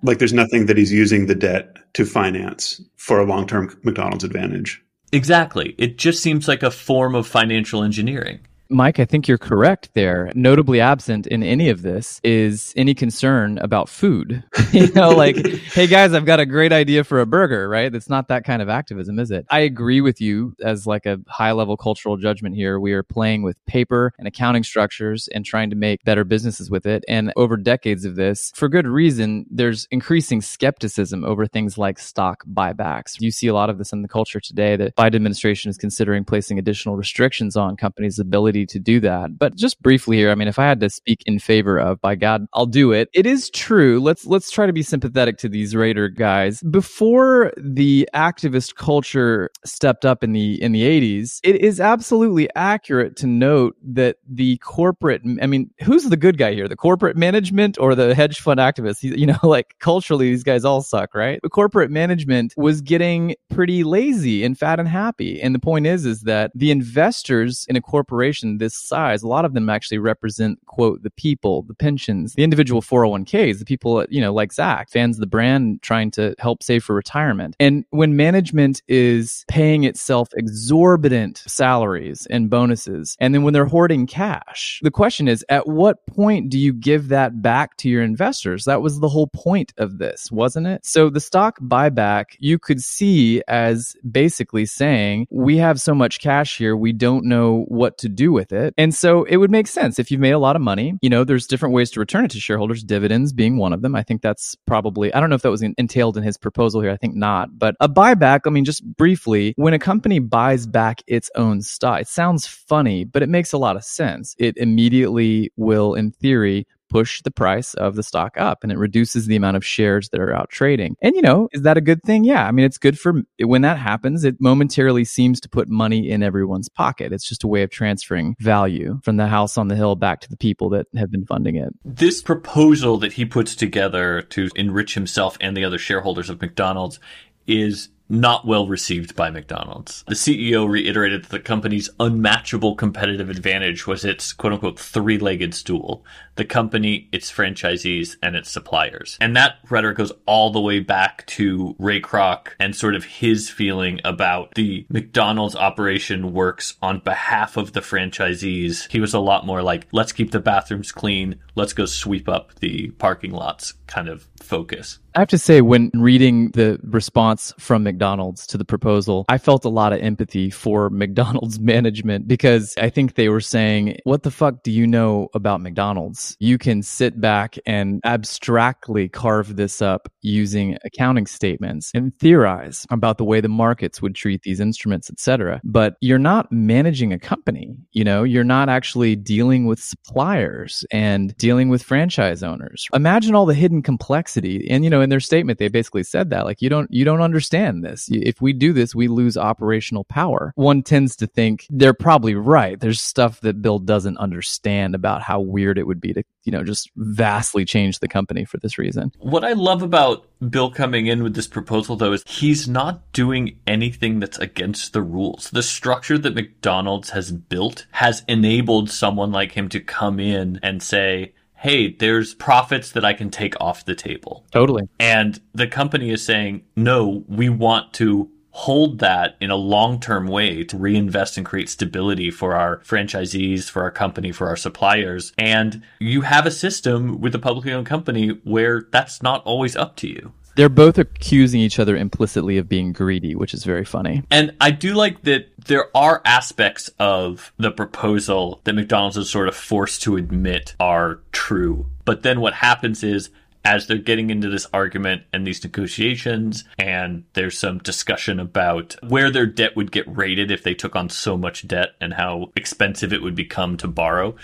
Like 0.04 0.20
there's 0.20 0.34
nothing 0.34 0.66
that 0.66 0.76
he's 0.76 0.92
using 0.92 1.28
the 1.28 1.36
debt 1.36 1.78
to 1.94 2.04
finance 2.04 2.82
for 2.98 3.22
a 3.22 3.26
long 3.26 3.48
term 3.48 3.74
McDonald's 3.84 4.26
advantage. 4.26 4.82
Exactly. 5.16 5.76
It 5.78 5.98
just 5.98 6.22
seems 6.22 6.46
like 6.46 6.62
a 6.62 6.70
form 6.70 7.16
of 7.16 7.26
financial 7.26 7.84
engineering. 7.84 8.42
Mike, 8.70 9.00
I 9.00 9.06
think 9.06 9.28
you're 9.28 9.38
correct 9.38 9.90
there. 9.94 10.32
Notably 10.34 10.82
absent 10.82 11.28
in 11.28 11.44
any 11.44 11.70
of 11.70 11.84
this 11.84 12.20
is 12.24 12.74
any 12.76 12.96
concern 12.96 13.60
about 13.60 13.90
food. 13.90 14.44
you 14.72 14.92
know, 14.94 15.12
like, 15.12 15.36
hey 15.46 15.86
guys, 15.86 16.14
I've 16.14 16.26
got 16.26 16.40
a 16.40 16.48
great 16.48 16.74
idea 16.74 17.04
for 17.04 17.20
a 17.20 17.28
burger, 17.28 17.70
right? 17.70 17.92
That's 17.92 18.10
not 18.10 18.28
that 18.30 18.44
kind 18.44 18.64
of 18.64 18.70
activism, 18.70 19.20
is 19.20 19.30
it? 19.30 19.46
I 19.52 19.60
agree 19.60 20.02
with 20.02 20.20
you 20.20 20.56
as 20.64 20.88
like 20.88 21.06
a 21.06 21.20
high 21.28 21.52
level 21.52 21.78
cultural 21.78 22.18
judgment 22.18 22.56
here. 22.56 22.80
We 22.80 22.94
are 22.94 23.04
playing 23.04 23.44
with 23.44 23.64
paper 23.68 24.14
and 24.18 24.28
accounting 24.28 24.64
structures 24.64 25.28
and 25.28 25.46
trying 25.46 25.70
to 25.70 25.76
make 25.76 26.04
better 26.04 26.24
businesses 26.24 26.72
with 26.72 26.88
it. 26.88 27.06
And 27.08 27.32
over 27.36 27.58
decades 27.58 28.04
of 28.04 28.16
this, 28.16 28.52
for 28.56 28.68
good 28.68 28.88
reason, 28.88 29.46
there's 29.52 29.88
increasing 29.92 30.42
skepticism 30.42 31.24
over 31.24 31.46
things 31.46 31.78
like 31.78 32.00
stock 32.00 32.44
buybacks. 32.52 33.22
You 33.22 33.30
see 33.30 33.48
a 33.48 33.54
lot 33.54 33.70
of 33.70 33.78
this 33.78 33.94
in 33.94 34.02
the 34.02 34.08
culture 34.08 34.40
today 34.40 34.76
that 34.76 34.96
the 34.96 35.02
Biden 35.02 35.16
administration 35.16 35.70
is 35.70 35.78
considering 35.78 36.24
placing 36.24 36.58
additional 36.58 36.96
restrictions 36.96 37.56
on 37.56 37.78
companies' 37.78 38.18
ability 38.18 38.55
ability 38.56 38.66
to 38.66 38.80
do 38.80 39.00
that. 39.02 39.38
But 39.38 39.56
just 39.56 39.82
briefly 39.82 40.18
here, 40.18 40.32
I 40.32 40.36
mean, 40.36 40.48
if 40.48 40.60
I 40.60 40.66
had 40.66 40.80
to 40.80 40.90
speak 40.90 41.24
in 41.26 41.40
favor 41.40 41.78
of, 41.78 42.00
by 42.02 42.16
God, 42.16 42.48
I'll 42.54 42.66
do 42.66 42.92
it. 42.92 43.10
It 43.14 43.26
is 43.26 43.50
true. 43.50 44.00
Let's 44.00 44.26
let's 44.26 44.50
try 44.52 44.66
to 44.66 44.74
be 44.74 44.84
sympathetic 44.84 45.38
to 45.40 45.50
these 45.50 45.76
Raider 45.76 46.10
guys. 46.10 46.62
Before 46.64 47.52
the 47.58 48.08
activist 48.14 48.76
culture 48.76 49.50
stepped 49.66 50.06
up 50.06 50.24
in 50.24 50.34
the 50.34 50.62
in 50.62 50.72
the 50.72 50.84
80s, 50.84 51.40
it 51.44 51.58
is 51.58 51.80
absolutely 51.80 52.50
accurate 52.56 53.16
to 53.18 53.28
note 53.28 53.76
that 53.84 54.18
the 54.28 54.58
corporate 54.58 55.22
I 55.42 55.48
mean, 55.48 55.70
who's 55.84 56.06
the 56.06 56.18
good 56.18 56.38
guy 56.38 56.54
here? 56.54 56.68
The 56.68 56.76
corporate 56.76 57.18
management 57.18 57.78
or 57.80 57.96
the 57.96 58.16
hedge 58.16 58.40
fund 58.40 58.60
activists? 58.60 59.04
You 59.04 59.26
know, 59.26 59.40
like 59.44 59.76
culturally 59.80 60.30
these 60.30 60.44
guys 60.44 60.66
all 60.66 60.82
suck, 60.82 61.14
right? 61.14 61.40
The 61.44 61.50
corporate 61.50 61.92
management 61.92 62.54
was 62.58 62.82
getting 62.82 63.36
pretty 63.50 63.84
lazy 63.84 64.44
and 64.44 64.58
fat 64.58 64.80
and 64.80 64.88
happy. 64.88 65.42
And 65.42 65.54
the 65.54 65.60
point 65.60 65.88
is 65.88 66.06
is 66.06 66.22
that 66.22 66.52
the 66.56 66.72
investors 66.72 67.66
in 67.68 67.76
a 67.76 67.82
corporation 67.82 68.45
organization 68.46 68.58
this 68.58 68.76
size, 68.76 69.24
a 69.24 69.28
lot 69.28 69.46
of 69.46 69.54
them 69.54 69.70
actually 69.70 69.98
represent, 69.98 70.60
quote, 70.66 71.04
the 71.04 71.10
people, 71.10 71.64
the 71.64 71.74
pensions, 71.74 72.34
the 72.34 72.44
individual 72.44 72.82
401ks, 72.82 73.60
the 73.60 73.66
people, 73.66 74.06
you 74.10 74.22
know, 74.22 74.34
like 74.34 74.54
Zach, 74.54 74.90
fans 74.90 75.18
of 75.18 75.22
the 75.22 75.28
brand 75.28 75.82
trying 75.82 76.12
to 76.12 76.36
help 76.40 76.64
save 76.64 76.84
for 76.84 76.96
retirement. 76.96 77.56
And 77.60 77.86
when 77.90 78.16
management 78.16 78.82
is 78.88 79.46
paying 79.48 79.84
itself 79.84 80.30
exorbitant 80.36 81.44
salaries 81.48 82.28
and 82.30 82.50
bonuses, 82.50 83.16
and 83.20 83.34
then 83.34 83.44
when 83.44 83.54
they're 83.54 83.66
hoarding 83.66 84.08
cash, 84.08 84.80
the 84.84 84.92
question 84.92 85.28
is, 85.28 85.46
at 85.50 85.68
what 85.68 86.06
point 86.08 86.50
do 86.50 86.58
you 86.58 86.74
give 86.74 87.10
that 87.10 87.42
back 87.42 87.78
to 87.78 87.90
your 87.90 88.04
investors? 88.04 88.66
That 88.66 88.82
was 88.82 89.00
the 89.00 89.10
whole 89.10 89.28
point 89.28 89.74
of 89.78 89.98
this, 89.98 90.32
wasn't 90.32 90.68
it? 90.68 90.86
So 90.86 91.10
the 91.10 91.20
stock 91.20 91.60
buyback 91.62 92.26
you 92.40 92.60
could 92.60 92.82
see 92.82 93.42
as 93.48 93.96
basically 94.10 94.66
saying, 94.66 95.28
we 95.30 95.58
have 95.58 95.80
so 95.80 95.94
much 95.94 96.20
cash 96.20 96.58
here, 96.58 96.76
we 96.76 96.94
don't 96.94 97.26
know 97.26 97.66
what 97.68 97.98
to 98.00 98.10
do 98.10 98.35
with 98.36 98.52
it. 98.52 98.74
And 98.78 98.94
so 98.94 99.24
it 99.24 99.38
would 99.38 99.50
make 99.50 99.66
sense 99.66 99.98
if 99.98 100.12
you've 100.12 100.22
made 100.22 100.32
a 100.32 100.40
lot 100.40 100.56
of 100.56 100.62
money, 100.62 100.94
you 101.02 101.10
know, 101.10 101.24
there's 101.24 101.48
different 101.48 101.74
ways 101.74 101.90
to 101.92 102.00
return 102.00 102.26
it 102.26 102.32
to 102.32 102.40
shareholders, 102.40 102.84
dividends 102.84 103.34
being 103.34 103.58
one 103.58 103.74
of 103.74 103.82
them. 103.82 103.96
I 103.96 104.04
think 104.04 104.22
that's 104.22 104.56
probably, 104.68 105.14
I 105.14 105.20
don't 105.20 105.30
know 105.30 105.36
if 105.36 105.42
that 105.42 105.50
was 105.50 105.64
entailed 105.64 106.18
in 106.18 106.24
his 106.24 106.38
proposal 106.38 106.82
here. 106.82 106.92
I 106.92 106.98
think 106.98 107.16
not. 107.16 107.58
But 107.58 107.76
a 107.80 107.90
buyback, 107.90 108.42
I 108.46 108.50
mean, 108.50 108.66
just 108.66 108.86
briefly, 108.96 109.54
when 109.56 109.74
a 109.74 109.80
company 109.80 110.20
buys 110.20 110.68
back 110.68 111.02
its 111.08 111.32
own 111.36 111.62
stock, 111.62 112.02
it 112.02 112.08
sounds 112.08 112.46
funny, 112.46 113.06
but 113.06 113.24
it 113.24 113.30
makes 113.30 113.54
a 113.54 113.58
lot 113.58 113.78
of 113.78 113.84
sense. 113.84 114.36
It 114.38 114.58
immediately 114.58 115.52
will, 115.56 115.96
in 115.96 116.12
theory, 116.12 116.68
push 116.96 117.22
the 117.24 117.32
price 117.32 117.74
of 117.74 117.98
the 117.98 118.04
stock 118.04 118.38
up 118.38 118.64
and 118.64 118.72
it 118.72 118.78
reduces 118.78 119.26
the 119.26 119.36
amount 119.36 119.58
of 119.58 119.66
shares 119.66 120.08
that 120.10 120.22
are 120.22 120.34
out 120.34 120.50
trading. 120.50 120.96
And, 121.02 121.14
you 121.14 121.22
know, 121.22 121.50
is 121.52 121.64
that 121.64 121.76
a 121.76 121.82
good 121.82 122.02
thing? 122.04 122.24
Yeah. 122.24 122.48
I 122.48 122.52
mean, 122.52 122.66
it's 122.66 122.78
good 122.78 122.98
for 122.98 123.16
when 123.38 123.64
that 123.64 123.78
happens, 123.78 124.24
it 124.24 124.40
momentarily 124.40 125.04
seems 125.04 125.42
to 125.42 125.50
put 125.50 125.68
money 125.68 126.10
in 126.10 126.24
everyone's 126.24 126.70
pocket. 126.70 127.12
It's 127.12 127.28
just 127.28 127.44
a 127.44 127.50
way 127.50 127.64
of 127.64 127.70
transferring 127.70 128.38
value 128.40 129.02
from 129.04 129.18
the 129.18 129.28
house 129.28 129.58
on 129.58 129.68
the 129.68 129.76
hill 129.76 129.98
back 129.98 130.22
to 130.22 130.30
the 130.30 130.38
people 130.38 130.70
that 130.70 130.88
have 130.96 131.12
been 131.12 131.26
funding 131.26 131.58
it. 131.58 131.74
This 131.84 132.22
proposal 132.22 132.96
that 133.00 133.12
he 133.12 133.26
puts 133.26 133.58
together 133.58 134.22
to 134.30 134.50
enrich 134.56 134.94
himself 134.94 135.38
and 135.42 135.58
the 135.58 135.66
other 135.66 135.78
shareholders 135.78 136.30
of 136.30 136.40
McDonald's 136.40 137.02
is 137.46 137.90
not 138.10 138.46
well 138.46 138.68
received 138.68 139.16
by 139.16 139.30
McDonald's. 139.30 140.04
The 140.08 140.16
CEO 140.16 140.68
reiterated 140.70 141.24
that 141.24 141.30
the 141.30 141.40
company's 141.40 141.90
unmatchable 142.00 142.76
competitive 142.76 143.30
advantage 143.30 143.88
was 143.88 144.06
its 144.06 144.34
quote 144.34 144.54
unquote 144.54 144.80
three 144.80 145.18
legged 145.18 145.54
stool 145.54 146.04
the 146.36 146.46
company, 146.46 147.08
its 147.12 147.32
franchisees, 147.32 148.18
and 148.22 148.36
its 148.36 148.52
suppliers. 148.52 149.18
And 149.22 149.36
that 149.36 149.56
rhetoric 149.70 149.98
goes 149.98 150.12
all 150.26 150.52
the 150.52 150.60
way 150.60 150.80
back 150.80 151.26
to 151.28 151.76
Ray 151.80 152.02
Kroc 152.02 152.50
and 152.60 152.76
sort 152.76 152.96
of 152.96 153.06
his 153.06 153.50
feeling 153.50 154.02
about 154.04 154.54
the 154.56 154.86
McDonald's 154.90 155.56
operation 155.56 156.34
works 156.34 156.76
on 156.82 157.00
behalf 157.00 157.58
of 157.58 157.74
the 157.74 157.80
franchisees. 157.80 158.92
He 158.92 159.00
was 159.00 159.14
a 159.14 159.20
lot 159.20 159.46
more 159.46 159.62
like, 159.62 159.88
let's 159.92 160.12
keep 160.12 160.32
the 160.32 160.40
bathrooms 160.40 160.92
clean, 160.92 161.40
let's 161.56 161.74
go 161.74 161.86
sweep 161.86 162.28
up 162.28 162.54
the 162.56 162.90
parking 162.92 163.32
lots 163.32 163.74
kind 163.88 164.10
of 164.10 164.28
focus. 164.42 165.00
I 165.16 165.20
have 165.20 165.30
to 165.30 165.38
say, 165.38 165.62
when 165.62 165.92
reading 165.94 166.50
the 166.52 166.78
response 166.84 167.54
from 167.58 167.84
McDonald's 167.84 167.95
to 168.00 168.58
the 168.58 168.66
proposal, 168.66 169.26
I 169.30 169.38
felt 169.38 169.66
a 169.66 169.70
lot 169.70 169.94
of 169.94 170.00
empathy 170.00 170.50
for 170.50 170.90
McDonald's 171.06 171.60
management 171.60 172.28
because 172.28 172.76
I 172.78 172.90
think 172.90 173.16
they 173.16 173.30
were 173.30 173.42
saying, 173.42 173.98
What 174.04 174.24
the 174.24 174.32
fuck 174.32 174.64
do 174.64 174.72
you 174.72 174.88
know 174.88 175.30
about 175.34 175.62
McDonald's? 175.62 176.36
You 176.40 176.58
can 176.58 176.82
sit 176.82 177.20
back 177.20 177.58
and 177.66 178.02
abstractly 178.04 179.10
carve 179.10 179.56
this 179.56 179.82
up 179.82 180.10
using 180.22 180.78
accounting 180.84 181.28
statements 181.28 181.92
and 181.94 182.18
theorize 182.20 182.86
about 182.90 183.18
the 183.18 183.26
way 183.26 183.42
the 183.42 183.50
markets 183.50 184.02
would 184.02 184.16
treat 184.16 184.42
these 184.44 184.60
instruments, 184.60 185.10
etc. 185.10 185.62
But 185.64 185.96
you're 186.02 186.20
not 186.20 186.52
managing 186.52 187.14
a 187.14 187.20
company. 187.20 187.76
You 187.92 188.04
know, 188.04 188.24
you're 188.24 188.44
not 188.44 188.70
actually 188.70 189.16
dealing 189.16 189.66
with 189.66 189.80
suppliers 189.80 190.86
and 190.92 191.36
dealing 191.38 191.70
with 191.70 191.84
franchise 191.84 192.44
owners. 192.44 192.88
Imagine 192.94 193.36
all 193.36 193.46
the 193.46 193.54
hidden 193.54 193.82
complexity. 193.82 194.68
And, 194.70 194.84
you 194.84 194.90
know, 194.90 195.02
in 195.02 195.10
their 195.10 195.20
statement 195.20 195.60
they 195.60 195.68
basically 195.68 196.04
said 196.04 196.30
that 196.30 196.46
like 196.46 196.62
you 196.62 196.70
don't 196.70 196.92
you 196.92 197.06
don't 197.06 197.22
understand 197.22 197.84
this. 197.86 198.10
If 198.12 198.42
we 198.42 198.52
do 198.52 198.74
this 198.74 198.94
we 198.94 199.08
lose 199.08 199.38
operational 199.38 200.04
power. 200.04 200.52
One 200.56 200.84
tends 200.84 201.16
to 201.18 201.28
think 201.28 201.68
they're 201.70 201.94
probably 201.94 202.36
right. 202.36 202.80
There's 202.80 203.02
stuff 203.02 203.40
that 203.42 203.62
bill 203.62 203.80
doesn't 203.80 204.18
understand 204.18 204.96
about 204.96 205.22
how 205.22 205.40
weird 205.40 205.78
it 205.78 205.88
would 205.88 206.02
be 206.02 206.14
to 206.14 206.24
you 206.44 206.52
know 206.52 206.64
just 206.64 206.92
vastly 206.96 207.66
change 207.66 208.00
the 208.00 208.08
company 208.08 208.46
for 208.46 208.58
this 208.58 208.78
reason. 208.78 209.12
What 209.20 209.46
i 209.46 209.54
love 209.54 209.82
about 209.82 210.28
bill 210.50 210.70
coming 210.70 211.08
in 211.08 211.24
with 211.24 211.36
this 211.36 211.48
proposal 211.48 211.96
though 211.96 212.14
is 212.14 212.24
he's 212.28 212.68
not 212.68 213.12
doing 213.14 213.58
anything 213.66 214.20
that's 214.20 214.38
against 214.40 214.94
the 214.94 215.02
rules. 215.02 215.50
The 215.52 215.64
structure 215.64 216.18
that 216.18 216.36
mcdonald's 216.36 217.12
has 217.12 217.32
built 217.32 217.86
has 217.92 218.24
enabled 218.28 218.90
someone 218.90 219.32
like 219.32 219.54
him 219.54 219.70
to 219.70 219.80
come 219.80 220.20
in 220.20 220.60
and 220.62 220.82
say 220.82 221.34
hey, 221.66 221.92
there's 221.92 222.36
profits 222.36 222.92
that 222.92 223.04
I 223.04 223.14
can 223.14 223.32
take 223.32 223.60
off 223.60 223.86
the 223.86 223.96
table. 223.96 224.46
Totally. 224.52 224.88
And 225.00 225.42
the 225.56 225.66
company 225.66 226.12
is 226.12 226.24
saying, 226.24 226.64
no, 226.76 227.24
we 227.28 227.50
want 227.50 227.92
to 227.94 228.30
hold 228.52 229.00
that 229.00 229.36
in 229.42 229.50
a 229.50 229.56
long 229.56 230.00
term 230.00 230.28
way 230.28 230.64
to 230.64 230.78
reinvest 230.78 231.38
and 231.38 231.46
create 231.46 231.68
stability 231.68 232.30
for 232.30 232.56
our 232.56 232.82
franchisees, 232.82 233.68
for 233.68 233.82
our 233.82 233.90
company, 233.90 234.32
for 234.32 234.48
our 234.48 234.56
suppliers. 234.56 235.34
And 235.40 235.82
you 235.98 236.22
have 236.22 236.46
a 236.46 236.52
system 236.52 237.20
with 237.20 237.34
a 237.34 237.40
publicly 237.40 237.74
owned 237.74 237.88
company 237.88 238.30
where 238.44 238.84
that's 238.92 239.24
not 239.24 239.44
always 239.44 239.76
up 239.76 239.96
to 239.98 240.08
you. 240.08 240.34
They're 240.56 240.70
both 240.70 240.98
accusing 240.98 241.62
each 241.62 241.80
other 241.80 241.96
implicitly 241.96 242.58
of 242.58 242.70
being 242.70 242.94
greedy, 242.94 243.36
which 243.36 243.54
is 243.54 243.64
very 243.64 243.86
funny. 243.86 244.24
And 244.32 244.56
I 244.62 244.72
do 244.72 244.94
like 244.94 245.22
that 245.24 245.52
there 245.58 245.96
are 245.96 246.22
aspects 246.26 246.90
of 247.00 247.52
the 247.58 247.72
proposal 247.72 248.62
that 248.64 248.74
McDonald's 248.74 249.18
is 249.18 249.30
sort 249.30 249.48
of 249.48 249.56
forced 249.56 250.02
to 250.04 250.16
admit 250.16 250.76
are 250.80 251.20
true. 251.32 251.88
But 252.06 252.24
then 252.24 252.40
what 252.40 252.54
happens 252.54 253.04
is 253.04 253.30
as 253.66 253.88
they're 253.88 253.98
getting 253.98 254.30
into 254.30 254.48
this 254.48 254.68
argument 254.72 255.24
and 255.34 255.46
these 255.46 255.64
negotiations, 255.64 256.64
and 256.78 257.24
there's 257.34 257.58
some 257.58 257.80
discussion 257.80 258.40
about 258.40 258.96
where 259.02 259.32
their 259.32 259.48
debt 259.48 259.76
would 259.76 259.92
get 259.92 260.06
rated 260.16 260.52
if 260.52 260.62
they 260.62 260.76
took 260.76 260.96
on 260.96 261.10
so 261.10 261.36
much 261.36 261.68
debt 261.68 261.96
and 262.00 262.14
how 262.14 262.52
expensive 262.56 263.12
it 263.12 263.24
would 263.24 263.36
become 263.36 263.76
to 263.78 263.88
borrow. 263.88 264.36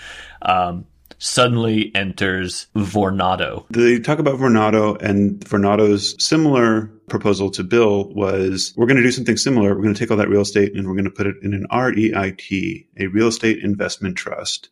Um, 0.42 0.86
suddenly 1.22 1.94
enters 1.94 2.66
Vornado. 2.74 3.64
They 3.70 4.00
talk 4.00 4.18
about 4.18 4.38
Vornado, 4.38 5.00
and 5.00 5.40
Vornado's 5.40 6.22
similar 6.22 6.90
proposal 7.08 7.50
to 7.50 7.62
Bill 7.62 8.12
was 8.14 8.74
we're 8.76 8.86
going 8.86 8.96
to 8.96 9.02
do 9.02 9.12
something 9.12 9.36
similar. 9.36 9.74
We're 9.74 9.82
going 9.82 9.94
to 9.94 9.98
take 9.98 10.10
all 10.10 10.16
that 10.16 10.28
real 10.28 10.40
estate 10.40 10.74
and 10.74 10.86
we're 10.86 10.94
going 10.94 11.04
to 11.04 11.10
put 11.10 11.26
it 11.26 11.36
in 11.42 11.54
an 11.54 11.66
REIT, 11.70 12.86
a 12.98 13.06
real 13.06 13.28
estate 13.28 13.62
investment 13.62 14.16
trust. 14.16 14.70